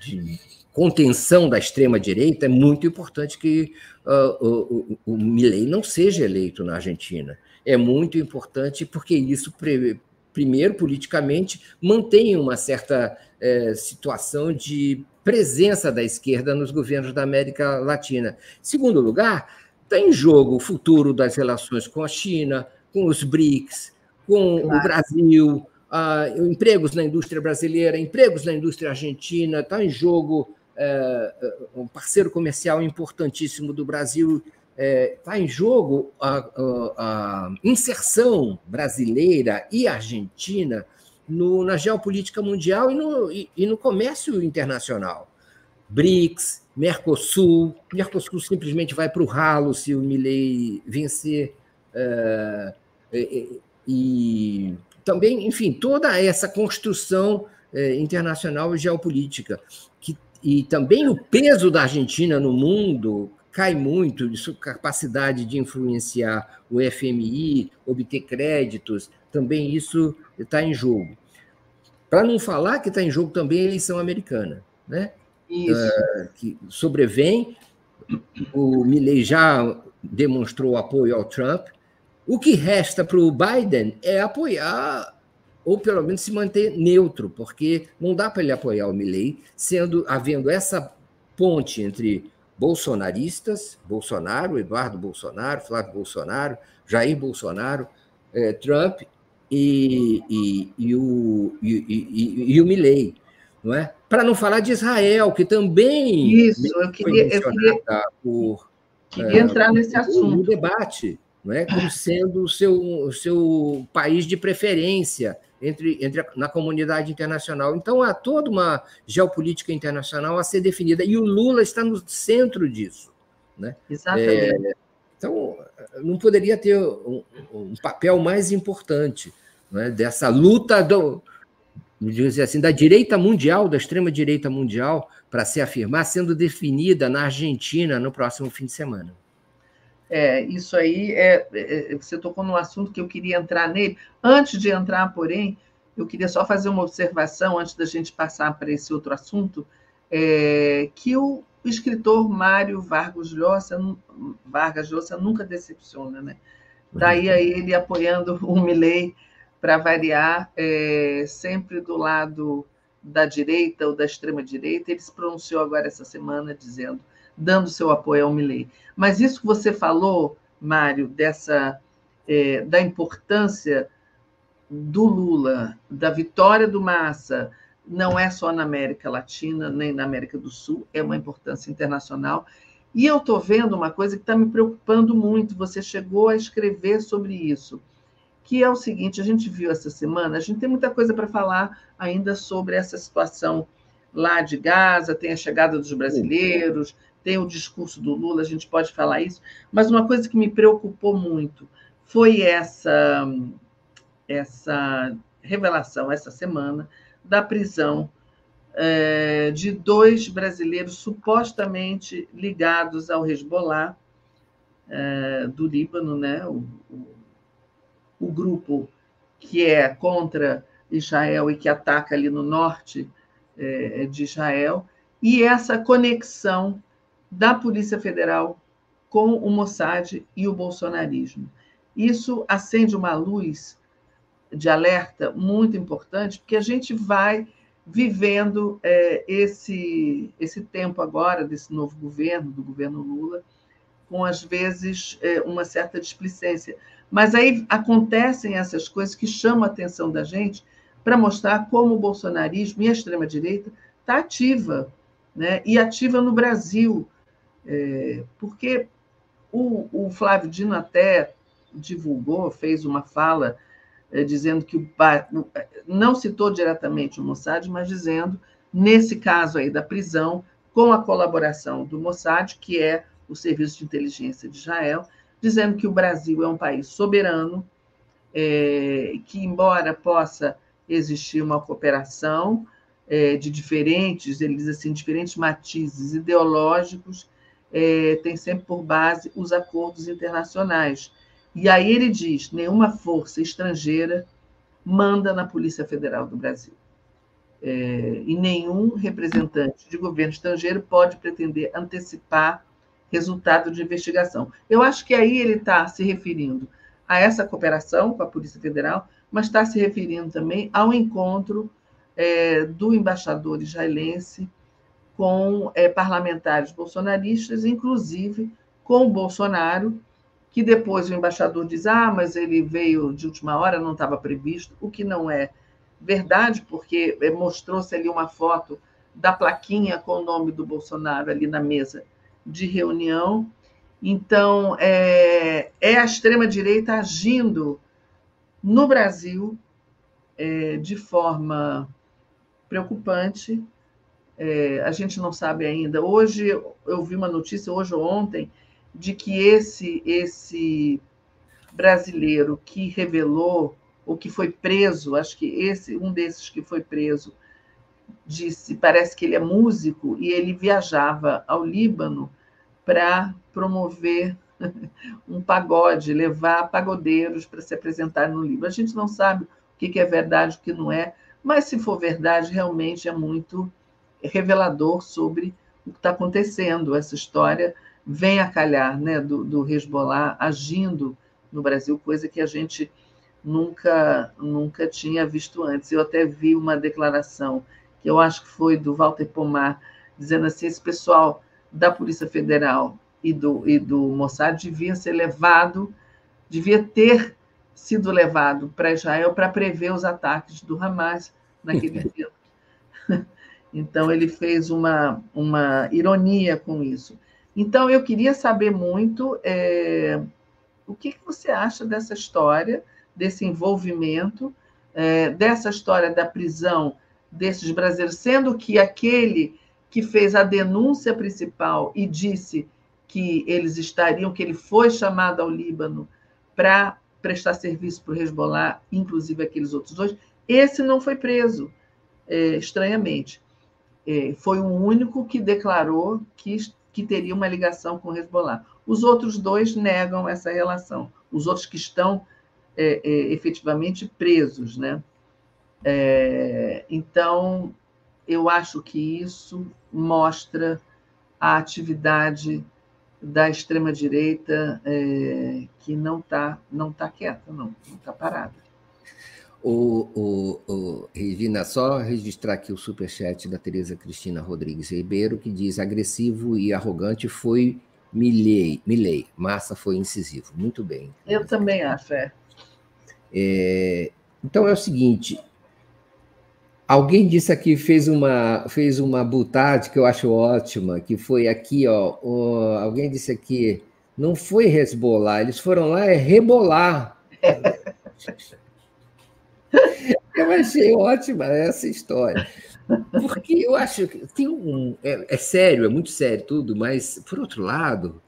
[0.00, 0.38] de,
[0.72, 3.72] contenção da extrema-direita, é muito importante que
[4.06, 7.36] uh, o, o, o Milley não seja eleito na Argentina.
[7.66, 9.52] É muito importante porque isso,
[10.32, 17.78] primeiro, politicamente, mantém uma certa é, situação de presença da esquerda nos governos da América
[17.78, 18.36] Latina.
[18.60, 19.48] Segundo lugar,
[19.84, 23.92] está em jogo o futuro das relações com a China, com os BRICS,
[24.26, 24.78] com claro.
[24.78, 31.80] o Brasil, uh, empregos na indústria brasileira, empregos na indústria argentina, está em jogo uh,
[31.82, 34.42] um parceiro comercial importantíssimo do Brasil,
[34.76, 40.86] está é, em jogo a, a, a, inserção brasileira e argentina
[41.28, 45.30] no, na geopolítica mundial e no, e, e no comércio internacional.
[45.88, 51.54] BRICS, Mercosul, Mercosul simplesmente vai para o ralo se o Milley vencer.
[53.12, 57.44] E, e, também, enfim, toda essa construção
[57.98, 59.60] internacional e geopolítica.
[60.00, 65.58] Que, e também o peso da Argentina no mundo cai muito, de sua capacidade de
[65.58, 71.16] influenciar o FMI, obter créditos, também isso está em jogo.
[72.08, 75.12] Para não falar que está em jogo também a eleição americana, né?
[75.50, 77.56] Uh, que sobrevém,
[78.54, 81.68] o Milley já demonstrou apoio ao Trump.
[82.26, 85.14] O que resta para o Biden é apoiar
[85.64, 90.04] ou pelo menos se manter neutro, porque não dá para ele apoiar o Milley, sendo
[90.08, 90.92] havendo essa
[91.36, 92.31] ponte entre
[92.62, 96.56] bolsonaristas, Bolsonaro, Eduardo Bolsonaro, Flávio Bolsonaro,
[96.86, 97.88] Jair Bolsonaro,
[98.32, 99.00] eh, Trump
[99.50, 103.16] e, e, e o, e, e, o Milley,
[103.64, 103.92] não é?
[104.08, 107.82] Para não falar de Israel, que também isso eu queria, eu queria,
[108.22, 108.70] por,
[109.10, 111.64] queria é, entrar nesse assunto no debate, não é?
[111.64, 117.74] Como sendo o seu, o seu país de preferência entre, entre a, na comunidade internacional.
[117.76, 122.68] Então há toda uma geopolítica internacional a ser definida e o Lula está no centro
[122.68, 123.12] disso,
[123.58, 123.76] né?
[123.88, 124.66] Exatamente.
[124.66, 124.72] É,
[125.18, 125.56] então
[126.02, 127.22] não poderia ter um,
[127.52, 129.32] um papel mais importante
[129.70, 131.22] né, dessa luta do,
[132.00, 137.22] dizer assim, da direita mundial, da extrema direita mundial, para se afirmar, sendo definida na
[137.22, 139.14] Argentina no próximo fim de semana.
[140.14, 143.96] É, isso aí, é, é, você tocou num assunto que eu queria entrar nele.
[144.22, 145.56] Antes de entrar, porém,
[145.96, 149.66] eu queria só fazer uma observação, antes da gente passar para esse outro assunto,
[150.10, 153.80] é, que o escritor Mário Vargas Llosa,
[154.44, 156.36] Vargas Llosa nunca decepciona, né?
[156.92, 159.16] Daí a ele apoiando o Milley
[159.62, 162.66] para variar, é, sempre do lado
[163.02, 164.90] da direita ou da extrema-direita.
[164.90, 167.00] Ele se pronunciou agora essa semana dizendo
[167.36, 168.68] dando seu apoio ao Milley.
[168.94, 171.80] Mas isso que você falou, Mário, dessa
[172.26, 173.88] é, da importância
[174.70, 177.50] do Lula, da vitória do Massa,
[177.86, 182.46] não é só na América Latina, nem na América do Sul, é uma importância internacional.
[182.94, 187.00] E eu estou vendo uma coisa que está me preocupando muito, você chegou a escrever
[187.00, 187.80] sobre isso,
[188.44, 191.26] que é o seguinte: a gente viu essa semana, a gente tem muita coisa para
[191.26, 193.66] falar ainda sobre essa situação
[194.12, 198.66] lá de Gaza, tem a chegada dos brasileiros, tem o discurso do Lula, a gente
[198.66, 201.68] pode falar isso, mas uma coisa que me preocupou muito
[202.04, 203.24] foi essa,
[204.28, 206.88] essa revelação, essa semana,
[207.24, 208.10] da prisão
[208.74, 213.96] é, de dois brasileiros supostamente ligados ao Hezbollah
[214.88, 216.44] é, do Líbano, né?
[216.46, 217.06] O, o,
[218.20, 218.88] o, grupo
[219.38, 223.08] que é contra Israel e que ataca ali no norte
[223.56, 224.86] é, de Israel,
[225.22, 226.82] e essa conexão
[227.32, 228.60] da Polícia Federal
[229.08, 231.50] com o Mossad e o bolsonarismo.
[231.96, 233.78] Isso acende uma luz
[234.52, 237.48] de alerta muito importante, porque a gente vai
[237.86, 243.42] vivendo é, esse, esse tempo agora desse novo governo, do governo Lula,
[244.10, 246.76] com às vezes é, uma certa displicência.
[247.10, 250.62] Mas aí acontecem essas coisas que chamam a atenção da gente
[251.02, 254.92] para mostrar como o bolsonarismo e a extrema-direita está ativa,
[255.34, 255.62] né?
[255.64, 257.08] e ativa no Brasil,
[257.66, 258.88] é, porque
[259.50, 261.34] o, o Flávio Dino até
[261.72, 263.56] divulgou, fez uma fala
[264.10, 264.90] é, dizendo que o
[265.86, 268.38] não citou diretamente o Mossad, mas dizendo
[268.72, 273.84] nesse caso aí da prisão com a colaboração do Mossad, que é o Serviço de
[273.84, 275.06] Inteligência de Israel,
[275.40, 277.66] dizendo que o Brasil é um país soberano,
[278.34, 280.56] é, que embora possa
[280.88, 282.66] existir uma cooperação
[283.08, 287.28] é, de diferentes, ele diz assim, diferentes matizes ideológicos,
[287.72, 291.10] é, tem sempre por base os acordos internacionais
[291.54, 294.26] e aí ele diz: nenhuma força estrangeira
[294.84, 296.72] manda na Polícia Federal do Brasil.
[297.62, 302.64] É, e nenhum representante de governo estrangeiro pode pretender antecipar
[303.10, 304.50] resultado de investigação.
[304.68, 306.66] Eu acho que aí ele está se referindo
[307.06, 311.70] a essa cooperação com a Polícia Federal, mas está se referindo também ao encontro
[312.16, 314.48] é, do embaixador israelense
[315.22, 318.52] com é, parlamentares bolsonaristas, inclusive
[318.82, 320.00] com o Bolsonaro,
[320.50, 324.74] que depois o embaixador diz: ah, mas ele veio de última hora, não estava previsto,
[324.80, 325.50] o que não é
[326.00, 328.80] verdade, porque eh, mostrou-se ali uma foto
[329.14, 332.02] da plaquinha com o nome do Bolsonaro ali na mesa
[332.44, 333.48] de reunião.
[334.02, 337.78] Então, é, é a extrema-direita agindo
[338.60, 339.56] no Brasil
[340.36, 341.88] é, de forma
[342.68, 343.62] preocupante.
[344.38, 346.02] É, a gente não sabe ainda.
[346.02, 346.48] Hoje,
[346.86, 348.50] eu vi uma notícia, hoje ou ontem,
[348.94, 351.00] de que esse esse
[351.72, 357.32] brasileiro que revelou ou que foi preso, acho que esse um desses que foi preso
[358.26, 362.30] disse, parece que ele é músico e ele viajava ao Líbano
[362.84, 364.36] para promover
[365.28, 368.66] um pagode, levar pagodeiros para se apresentar no Líbano.
[368.66, 371.98] A gente não sabe o que é verdade, o que não é, mas se for
[371.98, 373.70] verdade, realmente é muito
[374.22, 375.54] revelador sobre
[375.86, 376.94] o que está acontecendo.
[376.94, 377.74] Essa história
[378.06, 381.16] vem a calhar né, do, do Hezbollah agindo
[381.52, 382.90] no Brasil, coisa que a gente
[383.44, 385.92] nunca, nunca tinha visto antes.
[385.92, 387.64] Eu até vi uma declaração
[388.02, 389.80] que eu acho que foi do Walter Pomar,
[390.18, 395.92] dizendo assim: esse pessoal da Polícia Federal e do, e do Mossad devia ser levado,
[396.48, 397.36] devia ter
[397.74, 401.32] sido levado para Israel para prever os ataques do Hamas
[401.64, 402.32] naquele tempo.
[403.72, 407.18] Então, ele fez uma, uma ironia com isso.
[407.56, 410.20] Então, eu queria saber muito é,
[410.86, 412.82] o que, que, você acha dessa história,
[413.14, 414.54] desse envolvimento,
[414.94, 416.96] é, dessa história da prisão
[417.30, 419.58] desses brasileiros, sendo que aquele
[419.88, 422.68] que fez a denúncia principal e disse
[423.08, 426.08] que eles estariam, que ele foi chamado ao Líbano
[426.56, 430.16] para prestar serviço para o Hezbollah, inclusive aqueles outros dois,
[430.48, 431.70] esse não foi preso,
[432.26, 433.40] é, estranhamente.
[434.06, 436.56] É, foi o único que declarou que
[436.92, 438.64] que teria uma ligação com Hezbollah.
[438.86, 442.26] Os outros dois negam essa relação, os outros que estão
[442.76, 444.76] é, é, efetivamente presos.
[444.76, 445.02] Né?
[445.84, 447.74] É, então,
[448.28, 450.80] eu acho que isso mostra
[451.40, 452.64] a atividade
[453.20, 458.61] da extrema-direita é, que não está não tá quieta, não está parada.
[459.62, 465.50] O, o, o, Regina, só registrar aqui o superchat da Tereza Cristina Rodrigues Ribeiro, que
[465.50, 467.78] diz agressivo e arrogante foi
[468.12, 469.26] Milley, Milley.
[469.36, 470.52] Massa foi incisivo.
[470.54, 471.14] Muito bem.
[471.26, 472.32] Eu também acho, é.
[473.32, 474.10] é.
[474.44, 475.38] Então é o seguinte,
[476.92, 481.86] Alguém disse aqui, fez uma, fez uma butade que eu acho ótima, que foi aqui,
[481.86, 483.82] ó, ó alguém disse aqui,
[484.18, 487.16] não foi resbolar, eles foram lá é rebolar.
[490.34, 492.46] eu achei ótima essa história.
[493.10, 494.96] Porque eu acho que tem um.
[495.02, 498.20] É, é, sério, é muito sério tudo, mas, por outro lado,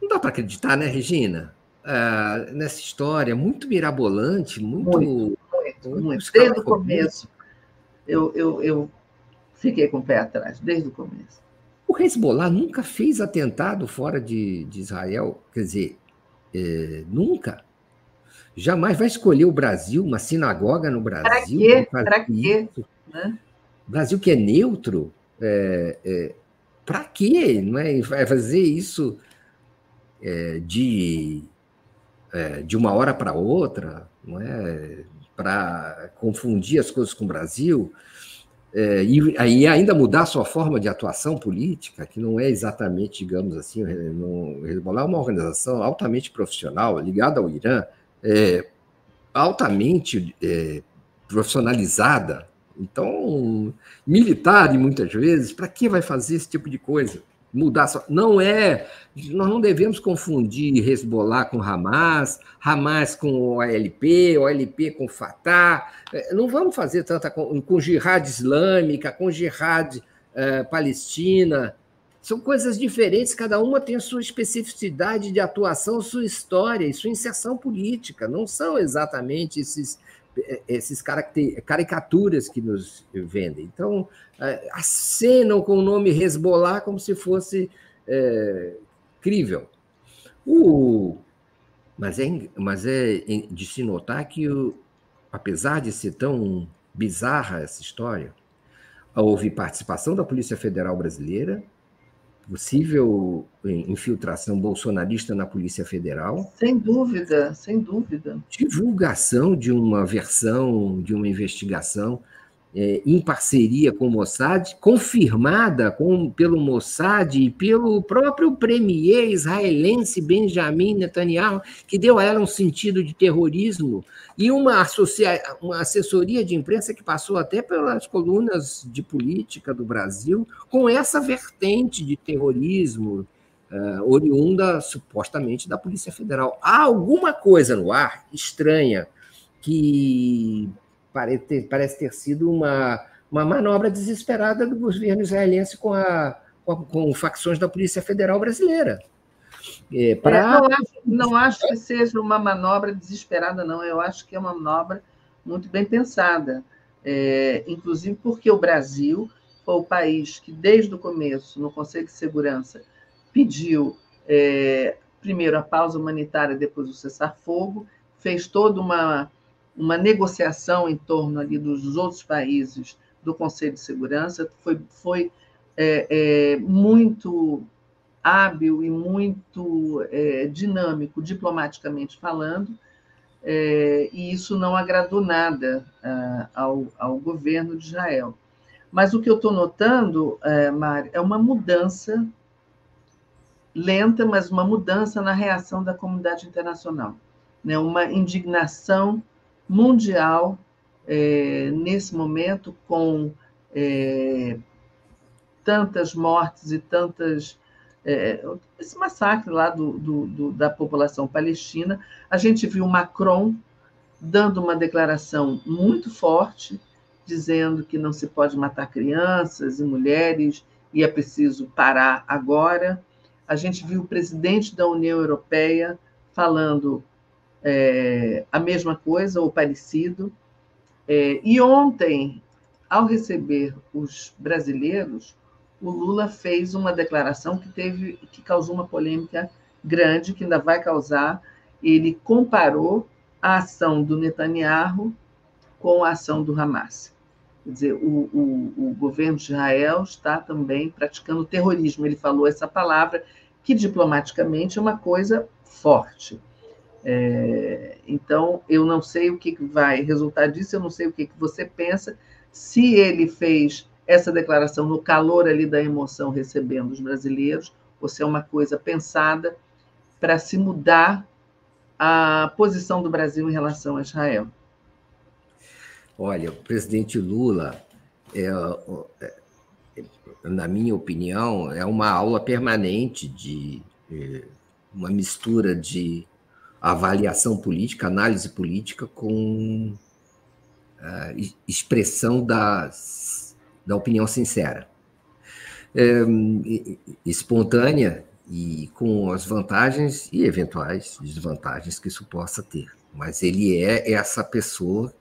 [0.00, 1.54] não dá para acreditar, né, Regina?
[1.84, 5.00] Ah, nessa história muito mirabolante, muito.
[5.00, 7.28] Muito, muito, muito desde o começo
[8.08, 8.90] eu, eu, eu
[9.54, 11.42] fiquei com o pé atrás, desde o começo.
[11.86, 15.98] O Hezbollah nunca fez atentado fora de, de Israel, quer dizer,
[16.54, 17.62] é, nunca.
[18.58, 21.22] Jamais vai escolher o Brasil, uma sinagoga no Brasil.
[21.30, 21.88] Para quê?
[21.90, 22.68] Para quê?
[23.12, 23.38] Né?
[23.86, 26.34] Brasil que é neutro, é, é,
[26.84, 27.62] para quê?
[27.62, 28.00] Não é?
[28.00, 29.16] Vai fazer isso
[30.20, 31.44] é, de,
[32.32, 35.04] é, de uma hora para outra, não é?
[35.36, 37.92] para confundir as coisas com o Brasil,
[38.74, 39.20] é, e,
[39.60, 43.84] e, ainda mudar a sua forma de atuação política, que não é exatamente, digamos assim,
[43.84, 47.84] o Hezbollah é uma organização altamente profissional, ligada ao Irã,
[48.22, 48.66] é,
[49.32, 50.82] altamente é,
[51.26, 52.48] profissionalizada,
[52.78, 53.74] então,
[54.06, 57.22] militar, muitas vezes, para que vai fazer esse tipo de coisa?
[57.52, 57.86] mudar.
[58.08, 58.86] Não é.
[59.30, 65.90] Nós não devemos confundir Hezbollah com Hamas, Hamas com OLP, OLP com Fatah.
[66.12, 67.30] É, não vamos fazer tanta.
[67.30, 71.74] com, com jihad islâmica, com jihad uh, palestina.
[72.28, 77.56] São coisas diferentes, cada uma tem sua especificidade de atuação, sua história e sua inserção
[77.56, 78.28] política.
[78.28, 79.98] Não são exatamente esses
[80.68, 81.02] esses
[81.64, 83.64] caricaturas que nos vendem.
[83.72, 84.06] Então,
[84.72, 87.70] acenam com o nome Hezbollah como se fosse
[88.06, 88.74] é,
[89.22, 89.66] crível.
[90.46, 91.16] O,
[91.96, 94.74] mas, é, mas é de se notar que, o,
[95.32, 98.34] apesar de ser tão bizarra essa história,
[99.16, 101.64] houve participação da Polícia Federal Brasileira,
[102.48, 106.52] possível infiltração bolsonarista na Polícia Federal.
[106.56, 108.38] Sem dúvida, sem dúvida.
[108.48, 112.20] Divulgação de uma versão de uma investigação
[112.74, 120.20] é, em parceria com o Mossad, confirmada com, pelo Mossad e pelo próprio premier israelense
[120.20, 124.04] Benjamin Netanyahu, que deu a ela um sentido de terrorismo,
[124.36, 129.84] e uma, associa, uma assessoria de imprensa que passou até pelas colunas de política do
[129.84, 133.26] Brasil, com essa vertente de terrorismo,
[133.72, 136.58] uh, oriunda supostamente da Polícia Federal.
[136.62, 139.08] Há alguma coisa no ar estranha
[139.60, 140.68] que
[141.12, 147.14] parece ter, sido uma, uma manobra desesperada do governo israelense com, a, com, a, com
[147.14, 148.98] facções da Polícia Federal brasileira.
[149.92, 150.38] É, pra...
[150.38, 153.82] é, não, acho, não acho que seja uma manobra desesperada, não.
[153.82, 155.02] Eu acho que é uma manobra
[155.44, 156.62] muito bem pensada.
[157.04, 159.30] É, inclusive porque o Brasil
[159.64, 162.82] foi o país que, desde o começo, no Conselho de Segurança,
[163.32, 163.96] pediu
[164.26, 167.86] é, primeiro a pausa humanitária, depois o cessar-fogo,
[168.18, 169.30] fez toda uma
[169.78, 175.32] uma negociação em torno ali dos outros países do Conselho de Segurança, foi, foi
[175.76, 177.62] é, é, muito
[178.22, 182.76] hábil e muito é, dinâmico, diplomaticamente falando,
[183.42, 188.36] é, e isso não agradou nada ah, ao, ao governo de Israel.
[188.90, 190.72] Mas o que eu estou notando, é,
[191.12, 192.26] é uma mudança
[193.74, 197.14] lenta, mas uma mudança na reação da comunidade internacional,
[197.62, 197.78] né?
[197.78, 199.22] uma indignação
[199.68, 200.58] mundial
[201.06, 203.32] é, nesse momento, com
[203.74, 204.58] é,
[205.64, 207.58] tantas mortes e tantas.
[208.04, 208.44] É,
[208.78, 212.00] esse massacre lá do, do, do, da população palestina.
[212.30, 213.54] A gente viu Macron
[214.20, 216.80] dando uma declaração muito forte,
[217.26, 223.02] dizendo que não se pode matar crianças e mulheres e é preciso parar agora.
[223.46, 225.98] A gente viu o presidente da União Europeia
[226.32, 227.02] falando
[227.62, 230.32] é, a mesma coisa ou parecido.
[231.06, 232.42] É, e ontem,
[232.88, 235.34] ao receber os brasileiros,
[235.80, 239.50] o Lula fez uma declaração que teve que causou uma polêmica
[239.84, 241.40] grande, que ainda vai causar.
[241.82, 243.06] Ele comparou
[243.40, 245.14] a ação do Netanyahu
[245.78, 247.14] com a ação do Hamas.
[247.64, 252.06] Quer dizer, o, o, o governo de Israel está também praticando terrorismo.
[252.06, 253.22] Ele falou essa palavra,
[253.62, 256.40] que diplomaticamente é uma coisa forte.
[257.04, 261.30] É, então, eu não sei o que vai resultar disso, eu não sei o que
[261.38, 262.18] você pensa.
[262.50, 268.22] Se ele fez essa declaração no calor ali da emoção recebendo os brasileiros, ou se
[268.22, 269.56] é uma coisa pensada
[270.18, 271.28] para se mudar
[271.98, 274.48] a posição do Brasil em relação a Israel.
[276.18, 277.80] Olha, o presidente Lula,
[278.34, 278.46] é,
[279.20, 280.04] é,
[280.42, 284.44] na minha opinião, é uma aula permanente de é,
[284.94, 286.26] uma mistura de
[286.80, 289.96] avaliação política, análise política com
[291.66, 293.56] expressão das,
[293.86, 294.88] da opinião sincera.
[295.94, 296.20] É,
[297.24, 302.86] espontânea e com as vantagens e eventuais desvantagens que isso possa ter.
[303.12, 305.12] Mas ele é essa pessoa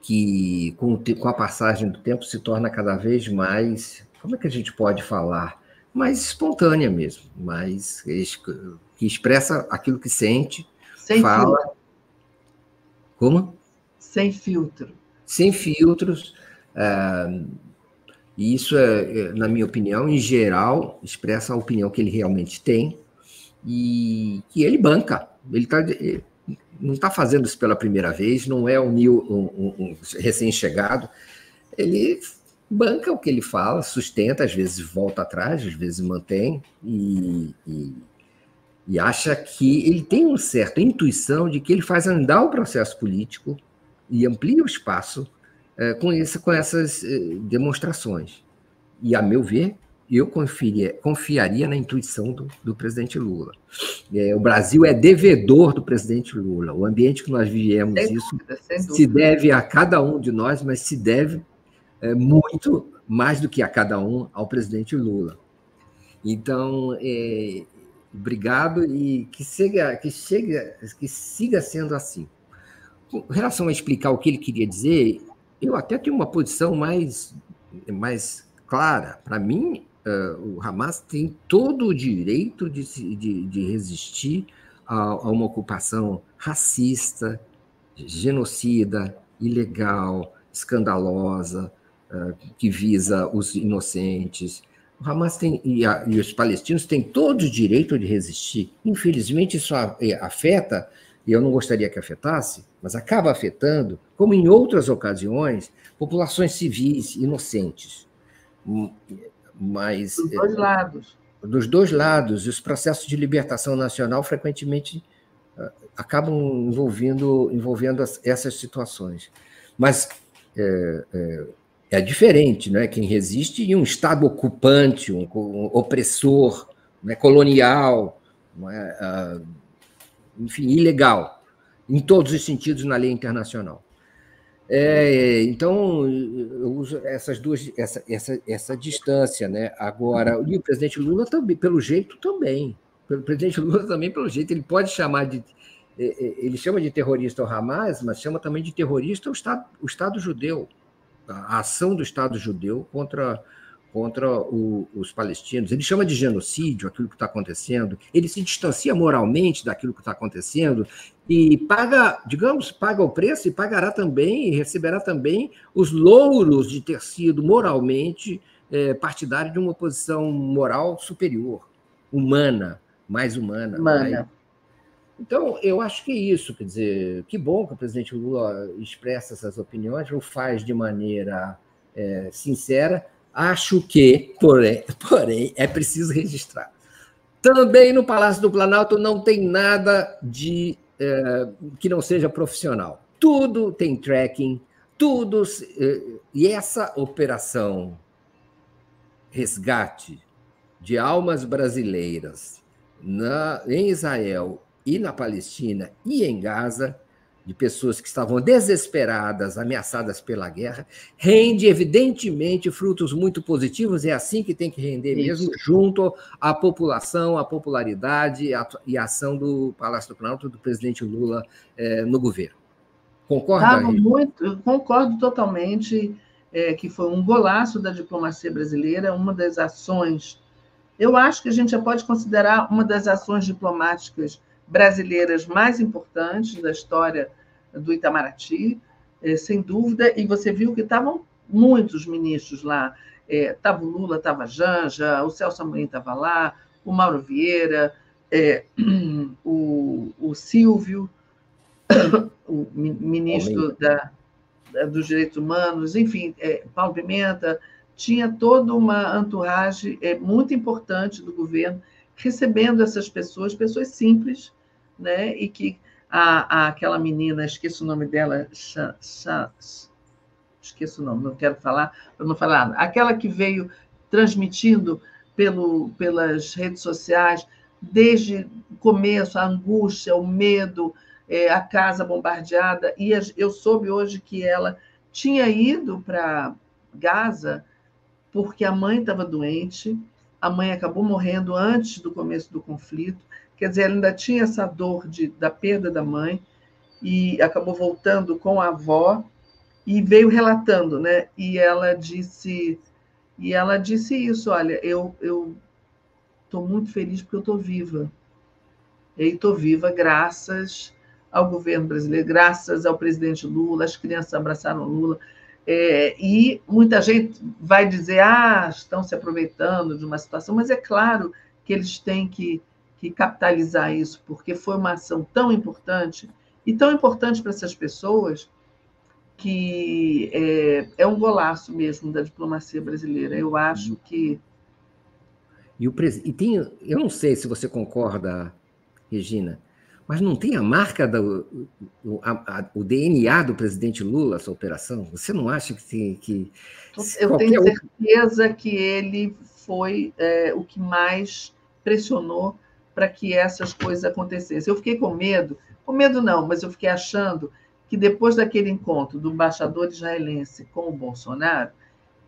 [0.00, 4.06] que, com, com a passagem do tempo, se torna cada vez mais.
[4.22, 5.60] Como é que a gente pode falar?
[5.92, 10.66] Mais espontânea mesmo, mais que expressa aquilo que sente,
[11.08, 11.56] Sem fala.
[11.56, 11.76] Filtro.
[13.16, 13.54] Como?
[13.98, 14.90] Sem filtro.
[15.24, 16.34] Sem filtros.
[16.74, 17.48] Uh,
[18.36, 22.60] e isso, é, é, na minha opinião, em geral, expressa a opinião que ele realmente
[22.60, 22.98] tem
[23.66, 25.26] e que ele banca.
[25.50, 25.78] Ele tá,
[26.78, 31.08] não está fazendo isso pela primeira vez, não é um, um, um recém-chegado.
[31.76, 32.20] Ele
[32.68, 37.94] banca o que ele fala, sustenta, às vezes volta atrás, às vezes mantém, e, e,
[38.88, 42.98] e acha que ele tem uma certa intuição de que ele faz andar o processo
[42.98, 43.54] político
[44.08, 45.30] e amplia o espaço
[45.76, 48.42] é, com, isso, com essas é, demonstrações.
[49.02, 49.76] E, a meu ver,
[50.10, 53.52] eu confiaria, confiaria na intuição do, do presidente Lula.
[54.12, 56.72] É, o Brasil é devedor do presidente Lula.
[56.72, 60.62] O ambiente que nós vivemos, sem isso dúvida, se deve a cada um de nós,
[60.62, 61.42] mas se deve
[62.00, 65.38] é, muito mais do que a cada um ao presidente Lula.
[66.24, 67.64] Então, é,
[68.12, 72.28] obrigado e que siga, que chega, que siga sendo assim.
[73.10, 75.20] Com relação a explicar o que ele queria dizer,
[75.60, 77.34] eu até tenho uma posição mais,
[77.90, 79.20] mais clara.
[79.24, 82.82] Para mim, uh, o Hamas tem todo o direito de,
[83.16, 84.46] de, de resistir
[84.86, 87.40] a, a, uma ocupação racista,
[87.96, 91.72] genocida, ilegal, escandalosa,
[92.10, 94.62] uh, que visa os inocentes.
[95.00, 98.72] O Hamas tem, e, a, e, os palestinos têm todo o direito de resistir.
[98.84, 99.74] Infelizmente, isso
[100.20, 100.88] afeta
[101.28, 107.16] e eu não gostaria que afetasse, mas acaba afetando, como em outras ocasiões, populações civis
[107.16, 108.08] inocentes.
[108.66, 108.90] Hum,
[109.60, 111.18] mas, dos dois é, lados.
[111.42, 112.46] Dos dois lados.
[112.46, 115.04] E os processos de libertação nacional frequentemente
[115.58, 116.34] ah, acabam
[116.66, 119.30] envolvendo, envolvendo essas situações.
[119.76, 120.08] Mas
[120.56, 121.46] é, é,
[121.90, 122.86] é diferente, né?
[122.86, 125.26] Quem resiste em um Estado ocupante, um,
[125.72, 126.68] opressor,
[127.02, 127.14] né?
[127.14, 128.20] colonial,
[128.56, 128.96] não é?
[129.00, 129.40] Ah,
[130.38, 131.42] enfim, ilegal,
[131.88, 133.82] em todos os sentidos na lei internacional.
[134.70, 139.72] É, então, eu uso essas duas, essa, essa, essa distância, né?
[139.78, 142.76] Agora, e o presidente Lula também, pelo jeito também.
[143.10, 145.42] O presidente Lula também, pelo jeito, ele pode chamar de.
[145.98, 149.64] É, é, ele chama de terrorista o Hamas, mas chama também de terrorista o Estado,
[149.80, 150.68] o Estado judeu,
[151.28, 153.42] a ação do Estado judeu contra
[153.92, 155.72] contra o, os palestinos.
[155.72, 157.98] Ele chama de genocídio aquilo que está acontecendo.
[158.12, 160.86] Ele se distancia moralmente daquilo que está acontecendo
[161.28, 166.80] e paga, digamos, paga o preço e pagará também, e receberá também os louros de
[166.80, 171.68] ter sido moralmente é, partidário de uma posição moral superior,
[172.12, 173.78] humana, mais humana.
[173.78, 174.10] humana.
[174.10, 174.37] Mais...
[175.18, 179.34] Então, eu acho que é isso, quer dizer, que bom que o presidente Lula expressa
[179.34, 181.58] essas opiniões, o faz de maneira
[181.96, 183.04] é, sincera,
[183.38, 186.72] Acho que, porém, porém, é preciso registrar.
[187.40, 191.48] Também no Palácio do Planalto não tem nada de é,
[191.78, 193.00] que não seja profissional.
[193.20, 194.60] Tudo tem tracking,
[194.98, 195.44] tudo.
[195.78, 196.02] É,
[196.34, 197.96] e essa operação
[199.30, 200.20] resgate
[200.80, 202.60] de almas brasileiras
[203.00, 206.98] na, em Israel e na Palestina e em Gaza
[207.44, 210.86] de pessoas que estavam desesperadas, ameaçadas pela guerra,
[211.16, 215.44] rende evidentemente frutos muito positivos, é assim que tem que render Isso.
[215.44, 218.50] mesmo, junto à população, à popularidade
[218.86, 221.42] e à ação do Palácio do Planalto do presidente Lula
[221.76, 222.56] eh, no governo.
[223.26, 223.80] Concorda?
[223.80, 226.14] muito, concordo totalmente
[226.52, 230.38] é, que foi um golaço da diplomacia brasileira, uma das ações.
[230.98, 236.60] Eu acho que a gente já pode considerar uma das ações diplomáticas brasileiras mais importantes
[236.60, 237.30] da história
[237.72, 238.78] do Itamaraty,
[239.22, 242.94] é, sem dúvida, e você viu que estavam muitos ministros lá.
[243.28, 246.54] Estava é, o Lula, estava a Janja, o Celso Amorim estava lá,
[246.84, 247.94] o Mauro Vieira,
[248.30, 248.64] é,
[249.44, 251.08] o, o Silvio,
[252.46, 254.10] o ministro da,
[254.72, 257.58] da, dos Direitos Humanos, enfim, é, Paulo Pimenta,
[257.96, 261.82] tinha toda uma entourage é, muito importante do governo
[262.14, 264.52] recebendo essas pessoas, pessoas simples,
[264.98, 265.36] né?
[265.36, 265.78] E que
[266.10, 268.94] a, a aquela menina, esqueço o nome dela, Cha,
[270.60, 272.80] esqueço o nome, não quero falar, para não falar nada.
[272.80, 273.70] Aquela que veio
[274.10, 275.00] transmitindo
[275.36, 277.46] pelo, pelas redes sociais,
[277.80, 280.94] desde o começo, a angústia, o medo,
[281.28, 282.94] é, a casa bombardeada.
[282.98, 284.78] E eu soube hoje que ela
[285.12, 286.54] tinha ido para
[286.94, 287.64] Gaza
[288.32, 289.98] porque a mãe estava doente,
[290.40, 293.24] a mãe acabou morrendo antes do começo do conflito,
[293.58, 296.42] quer dizer, ela ainda tinha essa dor de, da perda da mãe
[297.02, 299.24] e acabou voltando com a avó
[299.86, 301.28] e veio relatando, né?
[301.36, 302.78] E ela disse,
[303.38, 305.56] e ela disse isso, olha, eu eu
[306.44, 308.10] estou muito feliz porque eu estou viva.
[309.16, 310.94] E estou viva graças
[311.30, 315.18] ao governo brasileiro, graças ao presidente Lula, as crianças abraçaram Lula.
[315.66, 320.76] É, e muita gente vai dizer, ah, estão se aproveitando de uma situação, mas é
[320.76, 321.32] claro
[321.64, 322.62] que eles têm que,
[322.98, 326.28] que capitalizar isso, porque foi uma ação tão importante,
[326.66, 328.50] e tão importante para essas pessoas,
[329.36, 333.38] que é, é, um golaço mesmo da diplomacia brasileira.
[333.38, 334.38] Eu acho que.
[335.78, 336.20] E, o pres...
[336.24, 338.52] e tem, eu não sei se você concorda,
[339.10, 339.60] Regina,
[340.08, 341.68] mas não tem a marca do
[342.04, 345.04] o, a, a, o DNA do presidente Lula essa operação?
[345.04, 346.52] Você não acha que tem que
[347.20, 348.56] eu tenho certeza outro...
[348.56, 352.58] que ele foi é, o que mais pressionou
[352.98, 354.68] para que essas coisas acontecessem.
[354.68, 357.52] Eu fiquei com medo, com medo não, mas eu fiquei achando
[357.88, 361.70] que depois daquele encontro do embaixador israelense com o Bolsonaro,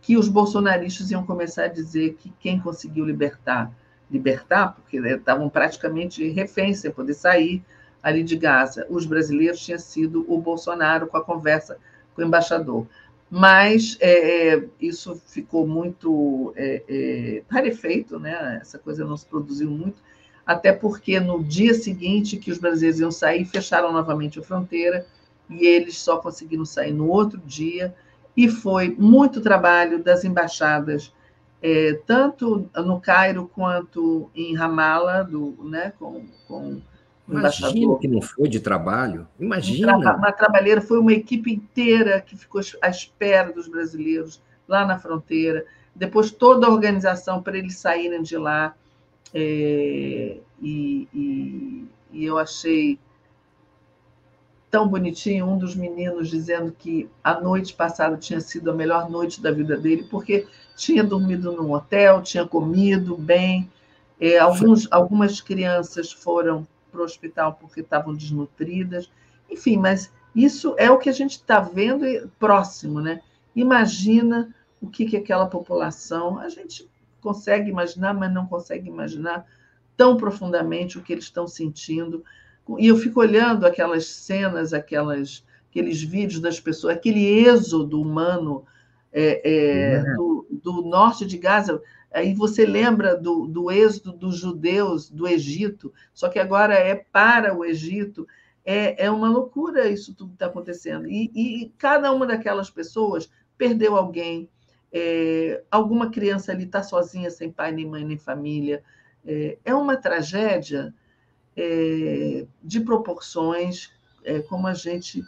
[0.01, 3.69] que os bolsonaristas iam começar a dizer que quem conseguiu libertar
[4.09, 7.61] libertar, porque né, estavam praticamente reféns sem poder sair
[8.01, 8.87] ali de Gaza.
[8.89, 11.77] Os brasileiros tinha sido o Bolsonaro com a conversa
[12.15, 12.87] com o embaixador.
[13.29, 18.59] Mas é, é isso ficou muito é, é, rarefeito, né?
[18.61, 20.01] essa coisa não se produziu muito,
[20.45, 25.05] até porque no dia seguinte que os brasileiros iam sair, fecharam novamente a fronteira
[25.49, 27.93] e eles só conseguiram sair no outro dia.
[28.35, 31.13] E foi muito trabalho das embaixadas
[31.61, 36.81] é, tanto no Cairo quanto em Ramala, do, né, com, com
[37.27, 39.27] o Imagina que não foi de trabalho.
[39.39, 39.95] Imagina.
[39.95, 44.97] Uma, uma trabalheira, foi uma equipe inteira que ficou à espera dos brasileiros lá na
[44.97, 45.65] fronteira.
[45.95, 48.73] Depois toda a organização para eles saírem de lá.
[49.33, 52.99] É, e, e, e eu achei
[54.69, 59.41] tão bonitinho um dos meninos dizendo que a noite passada tinha sido a melhor noite
[59.41, 63.69] da vida dele, porque tinha dormido num hotel, tinha comido bem.
[64.19, 69.09] É, alguns, algumas crianças foram para o hospital porque estavam desnutridas.
[69.49, 72.05] Enfim, mas isso é o que a gente está vendo
[72.39, 73.21] próximo, né?
[73.55, 76.39] Imagina o que, que aquela população.
[76.39, 76.89] A gente
[77.21, 79.45] consegue imaginar, mas não consegue imaginar
[79.95, 82.23] tão profundamente o que eles estão sentindo
[82.77, 88.65] e eu fico olhando aquelas cenas, aquelas, aqueles vídeos das pessoas, aquele êxodo humano
[89.11, 90.13] é, é, é.
[90.15, 91.81] Do, do, norte de Gaza.
[92.13, 97.55] Aí você lembra do, do êxodo dos judeus do Egito, só que agora é para
[97.57, 98.27] o Egito.
[98.63, 101.07] É, é uma loucura isso tudo que está acontecendo.
[101.07, 104.49] E, e, cada uma daquelas pessoas perdeu alguém.
[104.93, 108.83] É, alguma criança ali está sozinha, sem pai, nem mãe, nem família.
[109.25, 110.93] É, é uma tragédia
[111.55, 113.91] é, de proporções
[114.23, 115.23] é, como a gente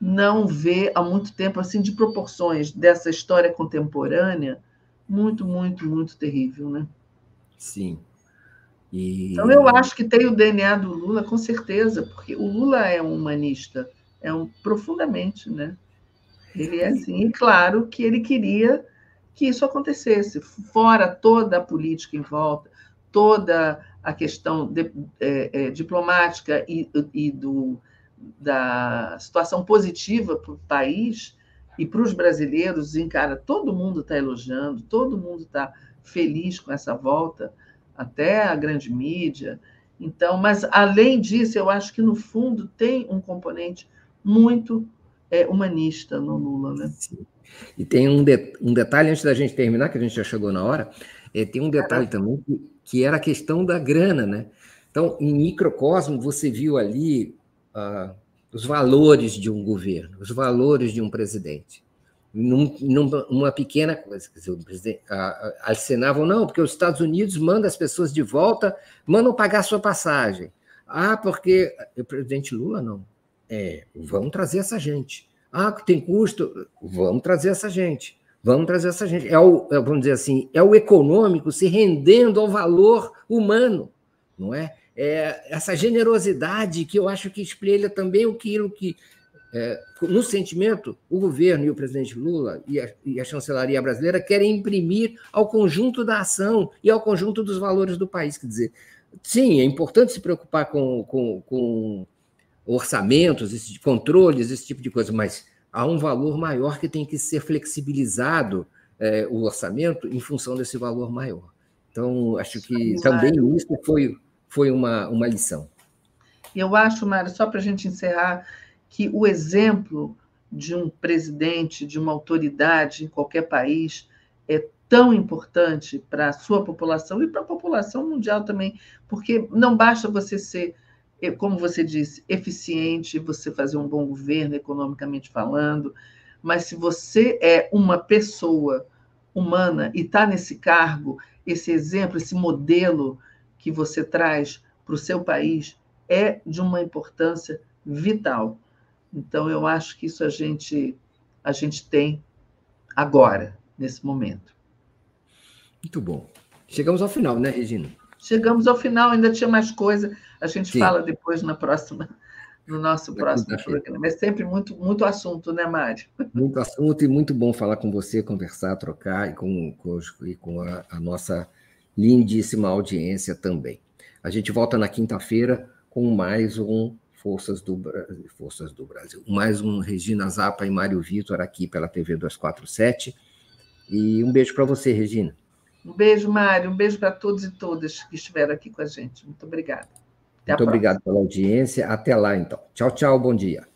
[0.00, 4.60] não vê há muito tempo, assim, de proporções dessa história contemporânea,
[5.08, 6.86] muito, muito, muito terrível, né?
[7.56, 7.98] Sim.
[8.92, 9.32] E...
[9.32, 13.00] Então, eu acho que tem o DNA do Lula, com certeza, porque o Lula é
[13.00, 13.88] um humanista,
[14.20, 15.76] é um profundamente, né?
[16.54, 18.84] Ele é assim, e claro que ele queria
[19.34, 22.70] que isso acontecesse, fora toda a política em volta,
[23.10, 27.80] toda a questão de, é, é, diplomática e, e do,
[28.38, 31.36] da situação positiva para o país
[31.78, 35.72] e para os brasileiros, encara, todo mundo está elogiando, todo mundo está
[36.02, 37.52] feliz com essa volta,
[37.96, 39.58] até a grande mídia.
[39.98, 43.88] Então, mas além disso, eu acho que no fundo tem um componente
[44.22, 44.86] muito
[45.32, 46.92] é, humanista no Lula, né?
[46.96, 47.18] Sim.
[47.76, 50.52] E tem um, de, um detalhe antes da gente terminar, que a gente já chegou
[50.52, 50.90] na hora,
[51.34, 54.46] é, tem um detalhe também que que era a questão da grana, né?
[54.90, 57.34] Então, em microcosmo, você viu ali
[57.74, 58.14] uh,
[58.52, 61.82] os valores de um governo, os valores de um presidente.
[62.34, 62.76] num,
[63.30, 64.28] numa pequena coisa.
[64.28, 65.00] Quer dizer, o presidente,
[65.62, 68.76] acenavam, não, porque os Estados Unidos mandam as pessoas de volta,
[69.06, 70.52] mandam pagar sua passagem.
[70.86, 73.04] Ah, porque o presidente Lula não.
[73.54, 75.28] É, vamos trazer essa gente.
[75.52, 78.18] Ah, tem custo, vamos trazer essa gente.
[78.42, 79.28] Vamos trazer essa gente.
[79.28, 83.92] É o, é, vamos dizer assim, é o econômico se rendendo ao valor humano,
[84.38, 84.74] não é?
[84.96, 88.96] é essa generosidade que eu acho que espelha também aquilo que
[89.52, 94.18] é, no sentimento, o governo e o presidente Lula e a, e a, chancelaria brasileira
[94.18, 98.38] querem imprimir ao conjunto da ação e ao conjunto dos valores do país.
[98.38, 98.72] Quer dizer,
[99.22, 102.06] sim, é importante se preocupar com, com, com
[102.66, 107.18] orçamentos, esse, controles, esse tipo de coisa, mas há um valor maior que tem que
[107.18, 108.66] ser flexibilizado
[108.98, 111.52] é, o orçamento em função desse valor maior.
[111.90, 114.16] Então, acho que também isso foi,
[114.48, 115.68] foi uma, uma lição.
[116.54, 118.46] Eu acho, Mário, só para a gente encerrar,
[118.88, 120.16] que o exemplo
[120.50, 124.08] de um presidente, de uma autoridade em qualquer país
[124.46, 129.74] é tão importante para a sua população e para a população mundial também, porque não
[129.74, 130.74] basta você ser,
[131.30, 135.94] como você disse, eficiente, você fazer um bom governo economicamente falando,
[136.42, 138.86] mas se você é uma pessoa
[139.34, 143.18] humana e está nesse cargo, esse exemplo, esse modelo
[143.58, 148.58] que você traz para o seu país é de uma importância vital.
[149.14, 150.96] Então, eu acho que isso a gente,
[151.44, 152.22] a gente tem
[152.96, 154.54] agora, nesse momento.
[155.82, 156.28] Muito bom.
[156.66, 158.01] Chegamos ao final, né, Regina?
[158.22, 160.16] Chegamos ao final, ainda tinha mais coisa.
[160.40, 160.78] A gente Sim.
[160.78, 162.08] fala depois na próxima,
[162.64, 164.06] no nosso próximo programa.
[164.06, 166.06] É sempre muito, muito assunto, né, Mário?
[166.32, 170.60] Muito assunto e muito bom falar com você, conversar, trocar e com, com, e com
[170.60, 171.48] a, a nossa
[171.98, 173.80] lindíssima audiência também.
[174.22, 177.82] A gente volta na quinta-feira com mais um Forças do,
[178.38, 179.24] Forças do Brasil.
[179.26, 183.16] Mais um Regina Zapa e Mário Vitor aqui pela TV 247.
[183.90, 185.36] E um beijo para você, Regina.
[185.84, 186.70] Um beijo, Mário.
[186.70, 189.26] Um beijo para todos e todas que estiveram aqui com a gente.
[189.26, 189.88] Muito obrigada.
[190.42, 191.86] Até Muito obrigado pela audiência.
[191.88, 192.58] Até lá, então.
[192.74, 193.18] Tchau, tchau.
[193.18, 193.71] Bom dia.